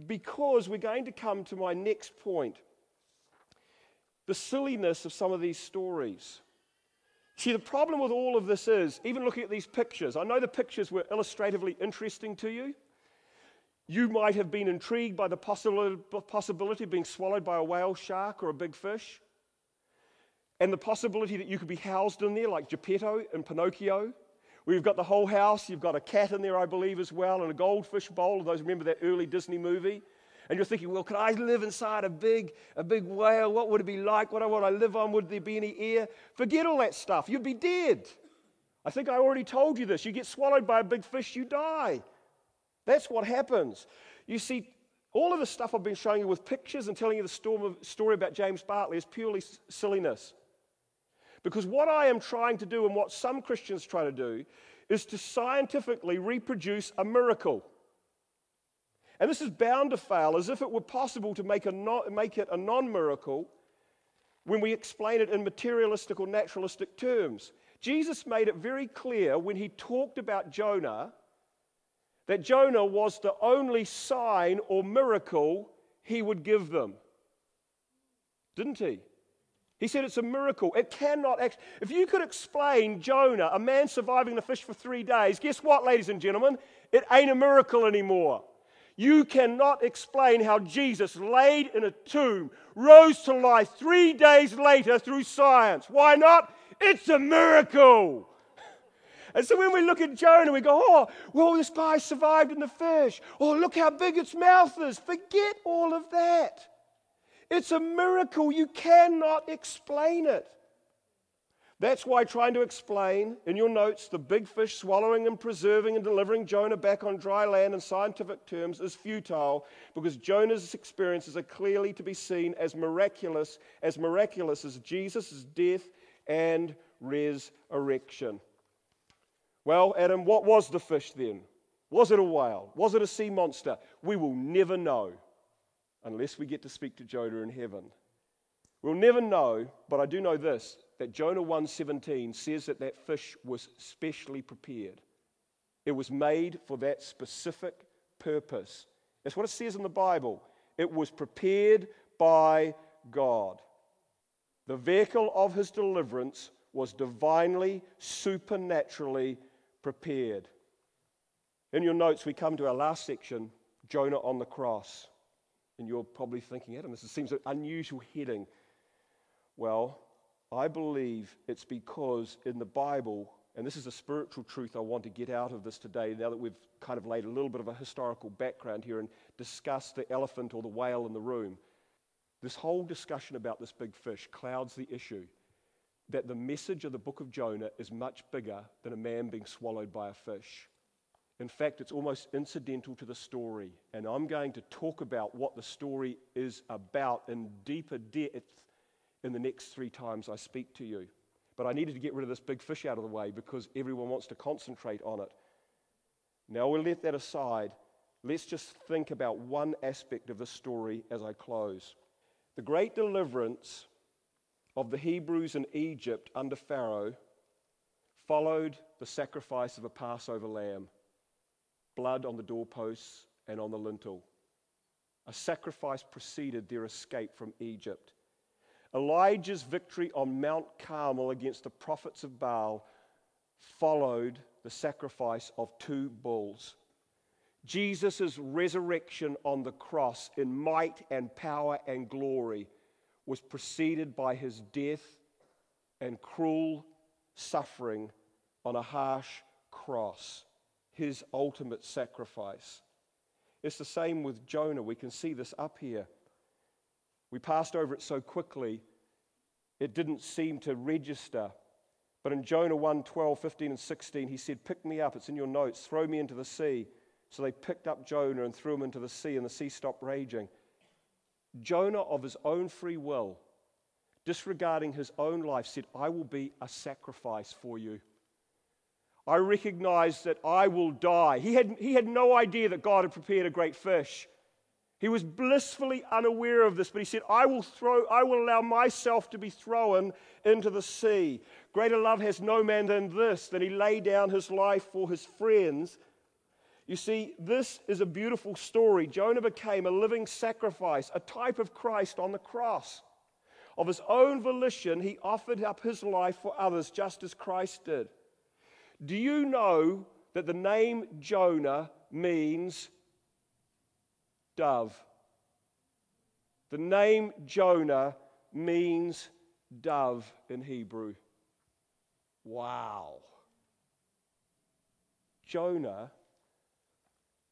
because 0.07 0.69
we're 0.69 0.79
going 0.79 1.05
to 1.05 1.13
come 1.13 1.45
to 1.45 1.57
my 1.57 1.73
next 1.73 2.19
point 2.19 2.59
the 4.29 4.35
silliness 4.35 5.05
of 5.05 5.13
some 5.13 5.33
of 5.33 5.41
these 5.41 5.59
stories. 5.59 6.43
See, 7.37 7.53
the 7.53 7.59
problem 7.59 7.99
with 7.99 8.13
all 8.13 8.37
of 8.37 8.47
this 8.47 8.69
is, 8.69 9.01
even 9.05 9.25
looking 9.25 9.43
at 9.43 9.51
these 9.51 9.67
pictures, 9.67 10.17
I 10.17 10.23
know 10.23 10.39
the 10.39 10.47
pictures 10.47 10.93
were 10.93 11.05
illustratively 11.11 11.77
interesting 11.81 12.37
to 12.37 12.51
you. 12.51 12.75
You 13.87 14.09
might 14.09 14.35
have 14.35 14.51
been 14.51 14.69
intrigued 14.69 15.17
by 15.17 15.29
the 15.29 15.37
possibility 15.37 16.85
of 16.85 16.91
being 16.91 17.05
swallowed 17.05 17.43
by 17.43 17.57
a 17.57 17.65
whale 17.65 17.95
shark 17.95 18.43
or 18.43 18.51
a 18.51 18.55
big 18.55 18.75
fish, 18.75 19.21
and 20.61 20.71
the 20.71 20.79
possibility 20.79 21.39
that 21.39 21.47
you 21.47 21.59
could 21.59 21.69
be 21.69 21.77
housed 21.77 22.23
in 22.23 22.35
there, 22.35 22.49
like 22.49 22.69
Geppetto 22.69 23.23
and 23.33 23.47
Pinocchio. 23.47 24.13
We've 24.67 24.83
got 24.83 24.97
the 24.97 25.03
whole 25.05 25.27
house. 25.27 25.71
You've 25.71 25.81
got 25.81 25.97
a 25.97 26.01
cat 26.01 26.33
in 26.33 26.43
there, 26.43 26.59
I 26.59 26.67
believe, 26.67 27.01
as 27.01 27.13
well, 27.13 27.41
and 27.41 27.51
a 27.51 27.55
goldfish 27.55 28.09
bowl. 28.09 28.43
Those 28.43 28.61
remember 28.61 28.85
that 28.85 28.99
early 29.01 29.25
Disney 29.25 29.57
movie? 29.57 30.03
And 30.49 30.57
you're 30.57 30.65
thinking, 30.65 30.91
well, 30.91 31.05
could 31.05 31.17
I 31.17 31.33
live 31.33 31.63
inside 31.63 32.05
a 32.05 32.09
big, 32.09 32.53
a 32.77 32.83
big 32.83 33.05
whale? 33.05 33.53
What 33.53 33.69
would 33.69 33.83
it 33.83 33.85
be 33.85 33.99
like? 33.99 34.33
What 34.33 34.49
would 34.49 34.65
I 34.65 34.71
live 34.71 34.97
on? 34.97 35.13
Would 35.13 35.29
there 35.29 35.41
be 35.41 35.59
any 35.59 35.79
air? 35.79 36.09
Forget 36.35 36.65
all 36.65 36.79
that 36.79 36.95
stuff. 36.95 37.29
You'd 37.29 37.43
be 37.43 37.55
dead. 37.55 38.07
I 38.85 38.91
think 38.91 39.11
I 39.11 39.17
already 39.19 39.45
told 39.45 39.79
you 39.79 39.85
this. 39.85 40.07
You 40.07 40.13
get 40.13 40.25
swallowed 40.25 40.67
by 40.67 40.81
a 40.81 40.85
big 40.85 41.05
fish, 41.05 41.37
you 41.37 41.45
die. 41.45 42.03
That's 42.87 43.11
what 43.11 43.27
happens. 43.27 43.87
You 44.27 44.39
see, 44.39 44.71
all 45.13 45.35
of 45.35 45.41
the 45.41 45.47
stuff 45.47 45.75
I've 45.75 45.83
been 45.83 45.95
showing 45.95 46.21
you 46.21 46.29
with 46.29 46.45
pictures 46.47 46.89
and 46.89 46.97
telling 46.97 47.19
you 47.19 47.23
the 47.23 47.77
story 47.83 48.15
about 48.15 48.33
James 48.33 48.63
Bartley 48.63 48.97
is 48.97 49.05
purely 49.05 49.43
silliness. 49.69 50.33
Because 51.43 51.67
what 51.67 51.89
I 51.89 52.07
am 52.07 52.21
trying 52.21 52.57
to 52.59 52.67
do 52.67 52.87
and 52.87 52.95
what 52.95 53.13
some 53.13 53.43
Christians 53.43 53.85
try 53.85 54.05
to 54.05 54.13
do 54.13 54.45
is 54.89 55.05
to 55.07 55.19
scientifically 55.19 56.19
reproduce 56.19 56.93
a 56.97 57.05
miracle. 57.05 57.65
And 59.21 59.29
this 59.29 59.41
is 59.41 59.51
bound 59.51 59.91
to 59.91 59.97
fail, 59.97 60.37
as 60.37 60.49
if 60.49 60.63
it 60.63 60.71
were 60.71 60.81
possible 60.81 61.35
to 61.35 61.43
make, 61.43 61.67
non, 61.67 62.15
make 62.15 62.39
it 62.39 62.49
a 62.53 62.57
non 62.57 62.91
miracle 62.91 63.49
when 64.45 64.61
we 64.61 64.73
explain 64.73 65.21
it 65.21 65.31
in 65.31 65.45
materialistic 65.45 66.21
or 66.21 66.27
naturalistic 66.27 66.97
terms. 66.97 67.53
Jesus 67.81 68.27
made 68.27 68.49
it 68.49 68.57
very 68.57 68.87
clear 68.87 69.39
when 69.39 69.57
he 69.57 69.69
talked 69.69 70.19
about 70.19 70.51
Jonah 70.51 71.13
that 72.27 72.43
Jonah 72.43 72.85
was 72.85 73.21
the 73.21 73.35
only 73.41 73.85
sign 73.85 74.61
or 74.69 74.85
miracle 74.85 75.71
he 76.03 76.23
would 76.23 76.45
give 76.45 76.71
them. 76.71 76.95
Didn't 78.55 78.79
he? 78.79 79.01
He 79.79 79.87
said 79.87 80.05
it's 80.05 80.17
a 80.17 80.23
miracle. 80.23 80.73
It 80.77 80.91
cannot 80.91 81.41
act. 81.41 81.59
If 81.81 81.91
you 81.91 82.07
could 82.07 82.23
explain 82.23 83.01
Jonah, 83.01 83.51
a 83.53 83.59
man 83.59 83.87
surviving 83.87 84.35
the 84.35 84.43
fish 84.43 84.63
for 84.63 84.75
three 84.75 85.05
days, 85.05 85.39
guess 85.39 85.63
what, 85.63 85.85
ladies 85.85 86.09
and 86.09 86.21
gentlemen? 86.21 86.59
It 86.91 87.05
ain't 87.11 87.31
a 87.31 87.35
miracle 87.35 87.87
anymore. 87.87 88.45
You 88.99 89.25
cannot 89.25 89.85
explain 89.85 90.41
how 90.41 90.59
Jesus, 90.59 91.15
laid 91.15 91.71
in 91.73 91.85
a 91.85 91.93
tomb, 91.93 92.51
rose 92.75 93.21
to 93.23 93.33
life 93.33 93.71
three 93.79 94.13
days 94.13 94.55
later 94.55 94.99
through 94.99 95.23
science. 95.23 95.87
Why 95.89 96.17
not? 96.17 96.53
It's 96.81 97.09
a 97.09 97.19
miracle. 97.19 98.29
And 99.35 99.47
so 99.47 99.59
when 99.59 99.73
we 99.73 99.83
look 99.83 100.01
at 100.01 100.15
Jonah, 100.15 100.51
we 100.51 100.63
go, 100.63 100.83
oh, 100.83 101.07
well, 101.35 101.53
this 101.53 101.69
guy 101.69 101.99
survived 101.99 102.51
in 102.51 102.61
the 102.61 102.67
fish. 102.67 103.21
Oh, 103.39 103.53
look 103.53 103.77
how 103.77 103.91
big 103.91 104.17
its 104.17 104.35
mouth 104.35 104.77
is. 104.81 104.99
Forget 104.99 105.57
all 105.65 105.93
of 105.93 106.11
that. 106.11 106.59
It's 107.51 107.71
a 107.71 107.79
miracle. 107.79 108.51
You 108.51 108.67
cannot 108.67 109.49
explain 109.49 110.27
it. 110.27 110.47
That's 111.81 112.05
why 112.05 112.25
trying 112.25 112.55
to 112.55 112.63
explain 112.63 113.37
in 113.47 113.57
your 113.57 113.69
notes 113.69 114.09
the 114.09 114.19
big 114.19 114.49
fish 114.49 114.77
swallowing 114.77 115.29
and 115.29 115.39
preserving 115.39 115.95
and 115.95 116.05
delivering 116.05 116.45
Jonah 116.45 116.77
back 116.77 117.05
on 117.05 117.19
dry 117.19 117.45
land 117.45 117.73
in 117.73 117.81
scientific 117.81 118.47
terms 118.47 118.81
is 118.81 118.97
futile 118.97 119.65
because 119.95 120.17
Jonah's 120.17 120.75
experiences 120.75 121.37
are 121.37 121.43
clearly 121.43 121.93
to 121.93 122.03
be 122.03 122.15
seen 122.15 122.55
as 122.59 122.75
miraculous, 122.75 123.61
as 123.83 123.97
miraculous 123.97 124.65
as 124.65 124.79
Jesus' 124.79 125.45
death 125.55 125.89
and 126.27 126.75
resurrection. 127.01 128.41
Well, 129.65 129.95
Adam, 129.97 130.25
what 130.25 130.45
was 130.45 130.69
the 130.69 130.81
fish 130.81 131.13
then? 131.13 131.43
Was 131.91 132.11
it 132.11 132.19
a 132.19 132.25
whale? 132.25 132.73
Was 132.75 132.95
it 132.95 133.03
a 133.03 133.07
sea 133.07 133.31
monster? 133.31 133.79
We 134.03 134.17
will 134.17 134.35
never 134.35 134.77
know 134.77 135.13
unless 136.05 136.39
we 136.39 136.47
get 136.47 136.63
to 136.63 136.69
speak 136.69 136.97
to 136.97 137.05
Jonah 137.05 137.43
in 137.43 137.51
heaven. 137.51 137.85
We'll 138.83 138.95
never 138.95 139.21
know, 139.21 139.69
but 139.89 140.01
I 140.01 140.07
do 140.07 140.21
know 140.21 140.37
this 140.37 140.77
that 140.99 141.13
Jonah 141.13 141.43
1:17 141.43 142.35
says 142.35 142.67
that 142.67 142.81
that 142.81 142.99
fish 143.07 143.37
was 143.45 143.69
specially 143.79 144.43
prepared. 144.43 145.01
It 145.87 145.93
was 145.93 146.11
made 146.11 146.61
for 146.67 146.77
that 146.79 147.03
specific 147.03 147.87
purpose. 148.19 148.87
That's 149.23 149.37
what 149.37 149.45
it 149.45 149.51
says 149.51 149.77
in 149.77 149.83
the 149.83 149.89
Bible. 149.89 150.43
It 150.77 150.91
was 150.91 151.11
prepared 151.11 151.89
by 152.19 152.75
God. 153.11 153.63
The 154.67 154.77
vehicle 154.77 155.33
of 155.35 155.55
his 155.55 155.71
deliverance 155.71 156.51
was 156.73 156.93
divinely, 156.93 157.83
supernaturally 157.99 159.39
prepared. 159.83 160.49
In 161.73 161.83
your 161.83 161.95
notes, 161.95 162.27
we 162.27 162.35
come 162.35 162.57
to 162.57 162.67
our 162.67 162.75
last 162.75 163.07
section 163.07 163.51
Jonah 163.89 164.19
on 164.19 164.39
the 164.39 164.45
cross. 164.45 165.09
And 165.79 165.87
you're 165.87 166.05
probably 166.05 166.41
thinking, 166.41 166.77
Adam, 166.77 166.91
this 166.91 167.01
seems 167.11 167.33
an 167.33 167.39
unusual 167.47 168.03
heading. 168.15 168.47
Well, 169.57 170.01
I 170.51 170.69
believe 170.69 171.37
it's 171.47 171.65
because 171.65 172.39
in 172.47 172.59
the 172.59 172.65
Bible, 172.65 173.33
and 173.57 173.67
this 173.67 173.77
is 173.77 173.87
a 173.87 173.93
spiritual 173.93 174.45
truth 174.45 174.77
I 174.77 174.81
want 174.81 175.03
to 175.05 175.11
get 175.11 175.29
out 175.29 175.53
of 175.53 175.63
this 175.63 175.79
today, 175.79 176.15
now 176.19 176.31
that 176.31 176.37
we've 176.37 176.57
kind 176.81 176.97
of 176.97 177.07
laid 177.07 177.25
a 177.25 177.29
little 177.29 177.51
bit 177.51 177.61
of 177.61 177.69
a 177.69 177.75
historical 177.75 178.31
background 178.31 178.85
here 178.85 178.99
and 178.99 179.09
discussed 179.37 179.95
the 179.95 180.11
elephant 180.11 180.55
or 180.55 180.63
the 180.63 180.69
whale 180.69 181.07
in 181.07 181.13
the 181.13 181.21
room. 181.21 181.59
This 182.43 182.55
whole 182.55 182.85
discussion 182.85 183.37
about 183.37 183.61
this 183.61 183.73
big 183.73 183.95
fish 183.95 184.29
clouds 184.33 184.75
the 184.75 184.89
issue 184.91 185.27
that 186.11 186.27
the 186.27 186.35
message 186.35 186.85
of 186.85 186.93
the 186.93 186.99
book 186.99 187.21
of 187.21 187.31
Jonah 187.31 187.71
is 187.79 187.93
much 187.93 188.25
bigger 188.33 188.61
than 188.83 188.93
a 188.93 188.97
man 188.97 189.29
being 189.29 189.45
swallowed 189.45 189.93
by 189.93 190.09
a 190.09 190.15
fish. 190.15 190.69
In 191.41 191.49
fact, 191.49 191.81
it's 191.81 191.93
almost 191.93 192.29
incidental 192.33 192.95
to 192.97 193.05
the 193.05 193.15
story. 193.15 193.71
And 193.93 194.07
I'm 194.07 194.27
going 194.27 194.53
to 194.55 194.63
talk 194.71 195.03
about 195.03 195.35
what 195.35 195.55
the 195.55 195.63
story 195.63 196.17
is 196.35 196.63
about 196.71 197.25
in 197.29 197.51
deeper 197.65 197.99
depth 197.99 198.59
in 199.25 199.33
the 199.33 199.39
next 199.39 199.67
three 199.75 199.91
times 199.91 200.29
I 200.29 200.37
speak 200.37 200.75
to 200.75 200.85
you. 200.85 201.07
But 201.57 201.67
I 201.67 201.73
needed 201.73 201.95
to 201.95 202.01
get 202.01 202.15
rid 202.15 202.23
of 202.23 202.29
this 202.29 202.41
big 202.41 202.63
fish 202.63 202.87
out 202.87 202.99
of 202.99 203.03
the 203.03 203.11
way 203.11 203.31
because 203.31 203.69
everyone 203.75 204.09
wants 204.09 204.27
to 204.29 204.35
concentrate 204.35 205.01
on 205.03 205.21
it. 205.21 205.29
Now 206.49 206.69
we'll 206.69 206.83
let 206.83 207.03
that 207.03 207.15
aside. 207.15 207.73
Let's 208.23 208.47
just 208.47 208.75
think 208.89 209.11
about 209.11 209.39
one 209.39 209.75
aspect 209.83 210.31
of 210.31 210.39
the 210.39 210.47
story 210.47 211.03
as 211.11 211.23
I 211.23 211.33
close. 211.33 211.95
The 212.57 212.63
great 212.63 212.95
deliverance 212.95 213.87
of 214.77 214.91
the 214.91 214.97
Hebrews 214.97 215.57
in 215.57 215.67
Egypt 215.73 216.31
under 216.35 216.57
Pharaoh 216.57 217.15
followed 218.27 218.77
the 219.01 219.07
sacrifice 219.07 219.79
of 219.79 219.85
a 219.85 219.89
Passover 219.89 220.47
lamb, 220.47 220.89
blood 221.97 222.25
on 222.25 222.37
the 222.37 222.43
doorposts 222.43 223.27
and 223.49 223.61
on 223.61 223.71
the 223.71 223.79
lintel. 223.79 224.23
A 225.27 225.33
sacrifice 225.33 226.05
preceded 226.09 226.69
their 226.69 226.85
escape 226.85 227.37
from 227.37 227.53
Egypt. 227.59 228.13
Elijah's 228.95 229.63
victory 229.63 230.11
on 230.15 230.41
Mount 230.41 230.67
Carmel 230.79 231.31
against 231.31 231.65
the 231.65 231.71
prophets 231.71 232.25
of 232.25 232.39
Baal 232.39 232.87
followed 233.59 234.39
the 234.65 234.71
sacrifice 234.71 235.53
of 235.59 235.77
two 235.79 236.09
bulls. 236.23 236.75
Jesus' 237.65 238.39
resurrection 238.39 239.37
on 239.45 239.63
the 239.63 239.73
cross 239.73 240.31
in 240.37 240.57
might 240.57 241.03
and 241.11 241.35
power 241.37 241.79
and 241.87 242.09
glory 242.09 242.67
was 243.27 243.41
preceded 243.41 244.17
by 244.17 244.35
his 244.35 244.61
death 244.73 245.05
and 246.01 246.21
cruel 246.23 246.87
suffering 247.35 248.11
on 248.65 248.75
a 248.75 248.83
harsh 248.83 249.29
cross, 249.71 250.45
his 250.93 251.23
ultimate 251.35 251.85
sacrifice. 251.85 252.81
It's 253.63 253.77
the 253.77 253.85
same 253.85 254.23
with 254.23 254.47
Jonah. 254.47 254.83
We 254.83 254.95
can 254.95 255.11
see 255.11 255.35
this 255.35 255.53
up 255.59 255.77
here. 255.79 256.07
We 257.31 257.39
passed 257.39 257.77
over 257.77 257.95
it 257.95 258.03
so 258.03 258.21
quickly, 258.21 258.81
it 259.81 259.95
didn't 259.95 260.23
seem 260.23 260.59
to 260.61 260.75
register. 260.75 261.51
But 262.23 262.33
in 262.33 262.43
Jonah 262.43 262.77
1 262.77 263.05
12, 263.05 263.39
15, 263.39 263.71
and 263.71 263.79
16, 263.79 264.29
he 264.29 264.37
said, 264.37 264.65
Pick 264.65 264.85
me 264.85 265.01
up. 265.01 265.15
It's 265.15 265.29
in 265.29 265.37
your 265.37 265.47
notes. 265.47 265.87
Throw 265.87 266.07
me 266.07 266.19
into 266.19 266.35
the 266.35 266.45
sea. 266.45 266.89
So 267.31 267.43
they 267.43 267.53
picked 267.53 267.87
up 267.87 268.07
Jonah 268.07 268.45
and 268.45 268.55
threw 268.55 268.75
him 268.75 268.83
into 268.83 268.99
the 268.99 269.09
sea, 269.09 269.37
and 269.37 269.45
the 269.45 269.51
sea 269.51 269.69
stopped 269.69 270.03
raging. 270.03 270.49
Jonah, 271.63 272.03
of 272.03 272.23
his 272.23 272.37
own 272.45 272.69
free 272.69 272.97
will, 272.97 273.39
disregarding 274.25 274.93
his 274.93 275.11
own 275.19 275.43
life, 275.43 275.67
said, 275.67 275.87
I 275.95 276.09
will 276.09 276.25
be 276.25 276.53
a 276.61 276.69
sacrifice 276.69 277.53
for 277.53 277.79
you. 277.79 278.01
I 279.27 279.37
recognize 279.37 280.23
that 280.23 280.39
I 280.43 280.69
will 280.69 280.91
die. 280.91 281.39
He 281.39 281.55
had, 281.55 281.77
he 281.79 281.93
had 281.93 282.07
no 282.07 282.35
idea 282.35 282.71
that 282.71 282.83
God 282.83 283.05
had 283.05 283.13
prepared 283.13 283.47
a 283.47 283.51
great 283.51 283.77
fish. 283.77 284.27
He 284.99 285.09
was 285.09 285.23
blissfully 285.23 286.03
unaware 286.11 286.63
of 286.63 286.77
this, 286.77 286.91
but 286.91 286.99
he 286.99 287.05
said, 287.05 287.23
I 287.29 287.47
will, 287.47 287.63
throw, 287.63 288.05
I 288.07 288.25
will 288.25 288.43
allow 288.43 288.61
myself 288.61 289.31
to 289.31 289.39
be 289.39 289.49
thrown 289.49 290.13
into 290.45 290.71
the 290.71 290.83
sea. 290.83 291.41
Greater 291.73 291.97
love 291.97 292.21
has 292.21 292.41
no 292.41 292.65
man 292.65 292.87
than 292.87 293.15
this, 293.17 293.47
that 293.49 293.63
he 293.63 293.71
lay 293.71 294.01
down 294.01 294.31
his 294.31 294.51
life 294.51 294.89
for 294.93 295.09
his 295.09 295.25
friends. 295.25 295.99
You 296.89 296.97
see, 296.97 297.35
this 297.39 297.79
is 297.87 298.01
a 298.01 298.07
beautiful 298.07 298.57
story. 298.57 299.07
Jonah 299.07 299.41
became 299.41 299.87
a 299.87 299.91
living 299.91 300.27
sacrifice, 300.27 301.13
a 301.15 301.21
type 301.21 301.61
of 301.61 301.73
Christ 301.73 302.19
on 302.19 302.33
the 302.33 302.39
cross. 302.39 303.03
Of 303.77 303.87
his 303.87 304.01
own 304.09 304.43
volition, 304.43 305.01
he 305.01 305.19
offered 305.23 305.63
up 305.63 305.81
his 305.81 306.03
life 306.03 306.39
for 306.43 306.55
others, 306.59 306.91
just 306.91 307.23
as 307.23 307.35
Christ 307.35 307.85
did. 307.85 308.09
Do 309.05 309.15
you 309.15 309.45
know 309.45 310.07
that 310.35 310.47
the 310.47 310.55
name 310.55 311.07
Jonah 311.21 311.91
means 312.11 312.89
dove? 314.59 314.93
The 316.73 316.79
name 316.79 317.33
Jonah 317.47 318.17
means 318.53 319.29
dove 319.81 320.31
in 320.51 320.63
Hebrew. 320.63 321.15
Wow. 322.43 323.19
Jonah, 325.47 326.11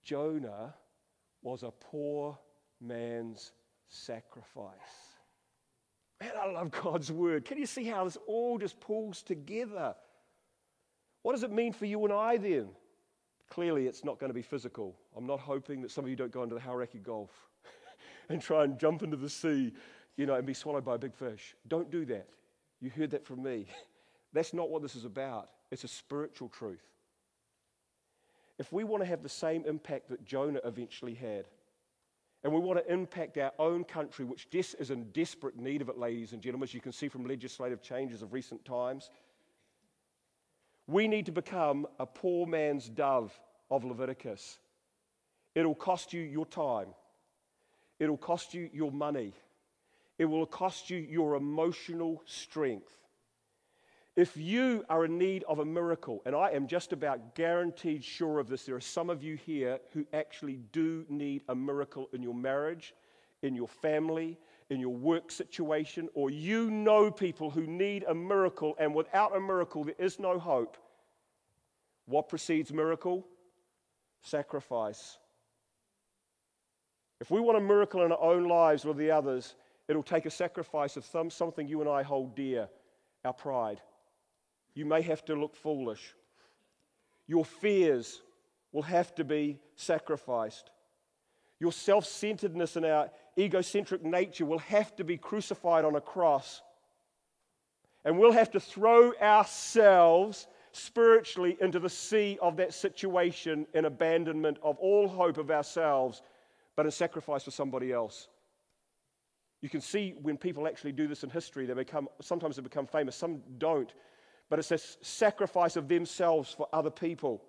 Jonah 0.03 0.75
was 1.43 1.63
a 1.63 1.71
poor 1.71 2.37
man's 2.81 3.53
sacrifice. 3.89 4.75
Man, 6.21 6.33
I 6.43 6.51
love 6.51 6.73
God's 6.73 7.13
word. 7.13 7.45
Can 7.45 7.57
you 7.57 7.67
see 7.67 7.85
how 7.85 8.05
this 8.05 8.19
all 8.27 8.59
just 8.59 8.81
pulls 8.81 9.23
together? 9.23 9.95
What 11.23 11.33
does 11.33 11.45
it 11.45 11.53
mean 11.53 11.73
for 11.73 11.85
you 11.87 12.03
and 12.05 12.13
I 12.13 12.37
then? 12.37 12.71
Clearly, 13.51 13.87
it's 13.87 14.05
not 14.05 14.19
going 14.19 14.31
to 14.31 14.35
be 14.35 14.43
physical. 14.43 14.97
I'm 15.17 15.27
not 15.27 15.41
hoping 15.41 15.81
that 15.83 15.91
some 15.91 16.05
of 16.05 16.11
you 16.11 16.17
don't 16.17 16.33
go 16.33 16.43
into 16.43 16.55
the 16.55 16.61
Hauraki 16.61 16.99
Gulf 16.99 17.31
and 18.29 18.43
try 18.43 18.65
and 18.65 18.79
jump 18.79 19.03
into 19.03 19.17
the 19.17 19.31
sea, 19.31 19.73
you 20.17 20.27
know, 20.27 20.35
and 20.35 20.47
be 20.47 20.55
swallowed 20.55 20.85
by 20.85 20.97
a 20.97 20.99
big 20.99 21.15
fish. 21.15 21.55
Don't 21.69 21.91
do 21.91 22.05
that. 22.07 22.29
You 22.81 22.91
heard 22.91 23.11
that 23.13 23.25
from 23.25 23.43
me. 23.43 23.67
That's 24.33 24.53
not 24.53 24.69
what 24.71 24.83
this 24.83 24.97
is 24.97 25.05
about. 25.05 25.51
It's 25.71 25.85
a 25.85 25.89
spiritual 25.89 26.49
truth. 26.49 26.83
If 28.59 28.73
we 28.73 28.85
want 28.85 29.03
to 29.03 29.07
have 29.07 29.23
the 29.23 29.29
same 29.29 29.65
impact 29.67 30.09
that 30.09 30.25
Jonah 30.25 30.61
eventually 30.65 31.15
had, 31.15 31.47
and 32.43 32.53
we 32.53 32.61
want 32.61 32.79
to 32.79 32.93
impact 32.93 33.39
our 33.39 33.53
own 33.59 33.85
country, 33.85 34.25
which 34.25 34.47
is 34.53 34.91
in 34.91 35.11
desperate 35.11 35.59
need 35.59 35.83
of 35.83 35.89
it, 35.89 35.99
ladies 35.99 36.33
and 36.33 36.41
gentlemen, 36.41 36.65
as 36.65 36.75
you 36.75 36.81
can 36.81 36.93
see 36.93 37.09
from 37.09 37.27
legislative 37.27 37.83
changes 37.83 38.23
of 38.23 38.33
recent 38.33 38.65
times, 38.65 39.11
we 40.87 41.09
need 41.09 41.27
to 41.27 41.33
become 41.33 41.87
a 41.99 42.07
poor 42.07 42.47
man's 42.47 42.89
dove 42.89 43.39
of 43.71 43.85
Leviticus. 43.85 44.59
It'll 45.55 45.75
cost 45.75 46.13
you 46.13 46.21
your 46.21 46.47
time, 46.47 46.89
it'll 47.99 48.17
cost 48.17 48.55
you 48.55 48.71
your 48.73 48.93
money, 48.93 49.33
it 50.19 50.27
will 50.27 50.47
cost 50.47 50.91
you 50.91 50.99
your 50.99 51.35
emotional 51.35 52.23
strength. 52.27 52.93
If 54.17 54.35
you 54.35 54.83
are 54.89 55.05
in 55.05 55.19
need 55.19 55.45
of 55.45 55.59
a 55.59 55.65
miracle, 55.65 56.23
and 56.25 56.35
I 56.35 56.53
am 56.53 56.69
just 56.69 56.95
about 56.95 57.35
guaranteed 57.35 58.03
sure 58.03 58.39
of 58.39 58.49
this, 58.49 58.65
there 58.65 58.75
are 58.75 58.81
some 58.81 59.11
of 59.11 59.23
you 59.23 59.37
here 59.37 59.79
who 59.93 60.07
actually 60.15 60.59
do 60.73 61.05
need 61.11 61.43
a 61.51 61.55
miracle 61.55 62.09
in 62.15 62.23
your 62.23 62.33
marriage, 62.33 62.95
in 63.43 63.55
your 63.55 63.69
family, 63.69 64.39
in 64.71 64.81
your 64.81 64.95
work 64.95 65.31
situation, 65.31 66.09
or 66.15 66.31
you 66.31 66.71
know 66.71 67.11
people 67.11 67.51
who 67.51 67.67
need 67.67 68.05
a 68.09 68.15
miracle, 68.15 68.75
and 68.79 68.95
without 68.95 69.37
a 69.37 69.41
miracle, 69.41 69.85
there 69.85 69.95
is 69.99 70.19
no 70.19 70.39
hope. 70.39 70.77
What 72.07 72.29
precedes 72.29 72.73
miracle? 72.73 73.27
Sacrifice. 74.23 75.19
If 77.21 77.31
we 77.31 77.41
want 77.41 77.59
a 77.59 77.61
miracle 77.61 78.05
in 78.05 78.13
our 78.13 78.21
own 78.21 78.49
lives 78.49 78.85
or 78.85 78.95
the 78.95 79.11
others, 79.11 79.55
it'll 79.89 80.03
take 80.03 80.27
a 80.27 80.31
sacrifice 80.31 80.97
of 80.97 81.05
some, 81.05 81.31
something 81.31 81.69
you 81.69 81.81
and 81.81 81.89
I 81.89 82.03
hold 82.03 82.35
dear 82.35 82.69
our 83.25 83.33
pride. 83.33 83.81
You 84.75 84.85
may 84.85 85.03
have 85.03 85.25
to 85.27 85.35
look 85.35 85.57
foolish. 85.57 86.15
Your 87.27 87.45
fears 87.45 88.21
will 88.73 88.83
have 88.83 89.15
to 89.17 89.25
be 89.25 89.59
sacrificed. 89.75 90.71
Your 91.59 91.73
self 91.73 92.05
centeredness 92.05 92.77
and 92.77 92.85
our 92.85 93.11
egocentric 93.39 94.05
nature 94.05 94.45
will 94.45 94.59
have 94.59 94.95
to 94.97 95.05
be 95.05 95.17
crucified 95.17 95.85
on 95.85 95.97
a 95.97 96.01
cross. 96.01 96.63
And 98.05 98.19
we'll 98.19 98.33
have 98.33 98.51
to 98.53 98.61
throw 98.61 99.15
ourselves 99.15 100.47
spiritually 100.73 101.57
into 101.61 101.79
the 101.79 101.89
sea 101.89 102.39
of 102.43 102.57
that 102.59 102.75
situation 102.75 103.67
in 103.75 103.87
abandonment 103.87 104.59
of 104.63 104.77
all 104.79 105.09
hope 105.09 105.39
of 105.39 105.51
ourselves, 105.51 106.23
but 106.77 106.85
in 106.85 106.93
sacrifice 106.93 107.45
for 107.45 107.51
somebody 107.51 107.93
else. 107.93 108.29
You 109.63 109.71
can 109.71 109.81
see 109.81 110.15
when 110.21 110.37
people 110.37 110.69
actually 110.69 110.93
do 110.93 111.09
this 111.09 111.25
in 111.25 111.31
history, 111.31 111.67
they 111.67 111.73
become 111.73 112.09
sometimes 112.21 112.57
they 112.57 112.63
become 112.63 112.87
famous, 112.87 113.17
some 113.17 113.41
don't. 113.59 113.93
But 114.49 114.59
it's 114.61 114.71
a 114.71 114.79
sacrifice 114.79 115.75
of 115.77 115.89
themselves 115.89 116.53
for 116.53 116.69
other 116.73 116.91
people. 116.91 117.43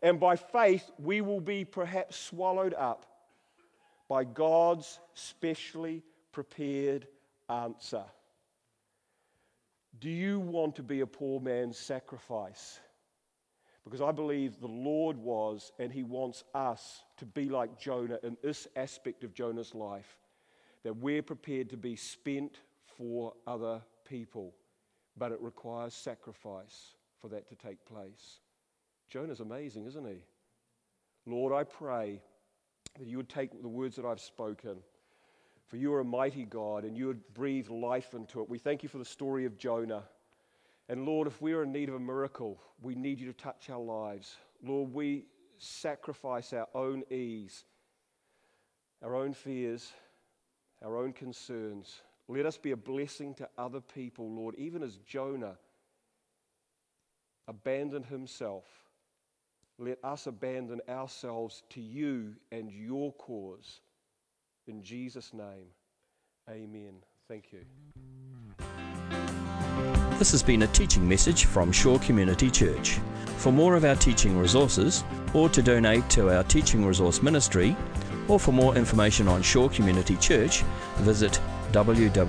And 0.00 0.18
by 0.18 0.36
faith, 0.36 0.90
we 0.98 1.20
will 1.20 1.40
be 1.40 1.64
perhaps 1.64 2.16
swallowed 2.16 2.72
up 2.72 3.04
by 4.08 4.24
God's 4.24 4.98
specially 5.14 6.02
prepared 6.32 7.06
answer. 7.48 8.04
Do 10.00 10.10
you 10.10 10.40
want 10.40 10.76
to 10.76 10.82
be 10.82 11.00
a 11.00 11.06
poor 11.06 11.40
man's 11.40 11.78
sacrifice? 11.78 12.78
Because 13.84 14.00
I 14.00 14.12
believe 14.12 14.60
the 14.60 14.66
Lord 14.66 15.16
was, 15.16 15.72
and 15.78 15.90
He 15.92 16.02
wants 16.02 16.44
us 16.54 17.02
to 17.18 17.26
be 17.26 17.48
like 17.48 17.78
Jonah 17.78 18.18
in 18.22 18.36
this 18.42 18.68
aspect 18.76 19.24
of 19.24 19.34
Jonah's 19.34 19.74
life, 19.74 20.18
that 20.84 20.96
we're 20.96 21.22
prepared 21.22 21.70
to 21.70 21.76
be 21.76 21.96
spent 21.96 22.60
for 22.96 23.32
other 23.46 23.82
people, 24.06 24.54
but 25.16 25.32
it 25.32 25.40
requires 25.40 25.94
sacrifice 25.94 26.94
for 27.20 27.28
that 27.28 27.48
to 27.48 27.56
take 27.56 27.84
place. 27.86 28.40
Jonah's 29.08 29.40
amazing, 29.40 29.86
isn't 29.86 30.06
he? 30.06 30.22
Lord, 31.26 31.52
I 31.52 31.64
pray 31.64 32.20
that 32.98 33.06
you 33.06 33.16
would 33.16 33.28
take 33.28 33.62
the 33.62 33.68
words 33.68 33.96
that 33.96 34.04
I've 34.04 34.20
spoken 34.20 34.78
for 35.68 35.76
you 35.76 35.92
are 35.92 36.00
a 36.00 36.04
mighty 36.04 36.44
God 36.44 36.84
and 36.84 36.96
you 36.96 37.06
would 37.06 37.34
breathe 37.34 37.68
life 37.68 38.14
into 38.14 38.40
it. 38.40 38.48
We 38.48 38.58
thank 38.58 38.82
you 38.82 38.88
for 38.88 38.98
the 38.98 39.04
story 39.04 39.44
of 39.44 39.58
Jonah. 39.58 40.02
And 40.88 41.04
Lord, 41.04 41.28
if 41.28 41.42
we 41.42 41.52
are 41.52 41.62
in 41.62 41.72
need 41.72 41.90
of 41.90 41.94
a 41.94 42.00
miracle, 42.00 42.58
we 42.80 42.94
need 42.94 43.20
you 43.20 43.26
to 43.26 43.34
touch 43.34 43.68
our 43.68 43.78
lives. 43.78 44.36
Lord, 44.62 44.92
we 44.94 45.26
sacrifice 45.58 46.54
our 46.54 46.68
own 46.74 47.02
ease, 47.10 47.64
our 49.02 49.14
own 49.14 49.34
fears, 49.34 49.92
our 50.82 50.96
own 50.96 51.12
concerns. 51.12 52.00
Let 52.28 52.46
us 52.46 52.56
be 52.56 52.70
a 52.70 52.76
blessing 52.76 53.34
to 53.34 53.48
other 53.58 53.82
people, 53.82 54.34
Lord, 54.34 54.54
even 54.56 54.82
as 54.82 54.96
Jonah 55.06 55.58
abandoned 57.46 58.06
himself. 58.06 58.64
Let 59.80 59.98
us 60.02 60.26
abandon 60.26 60.80
ourselves 60.88 61.62
to 61.70 61.80
you 61.80 62.34
and 62.50 62.68
your 62.70 63.12
cause. 63.12 63.80
In 64.66 64.82
Jesus' 64.82 65.32
name, 65.32 65.68
amen. 66.50 66.94
Thank 67.28 67.52
you. 67.52 67.60
This 70.18 70.32
has 70.32 70.42
been 70.42 70.62
a 70.62 70.66
teaching 70.66 71.08
message 71.08 71.44
from 71.44 71.70
Shore 71.70 72.00
Community 72.00 72.50
Church. 72.50 72.98
For 73.36 73.52
more 73.52 73.76
of 73.76 73.84
our 73.84 73.94
teaching 73.94 74.36
resources, 74.36 75.04
or 75.32 75.48
to 75.50 75.62
donate 75.62 76.10
to 76.10 76.36
our 76.36 76.42
teaching 76.42 76.84
resource 76.84 77.22
ministry, 77.22 77.76
or 78.26 78.40
for 78.40 78.50
more 78.50 78.74
information 78.74 79.28
on 79.28 79.42
Shore 79.42 79.70
Community 79.70 80.16
Church, 80.16 80.62
visit 80.96 81.40
www.shore.org.nz. 81.70 82.28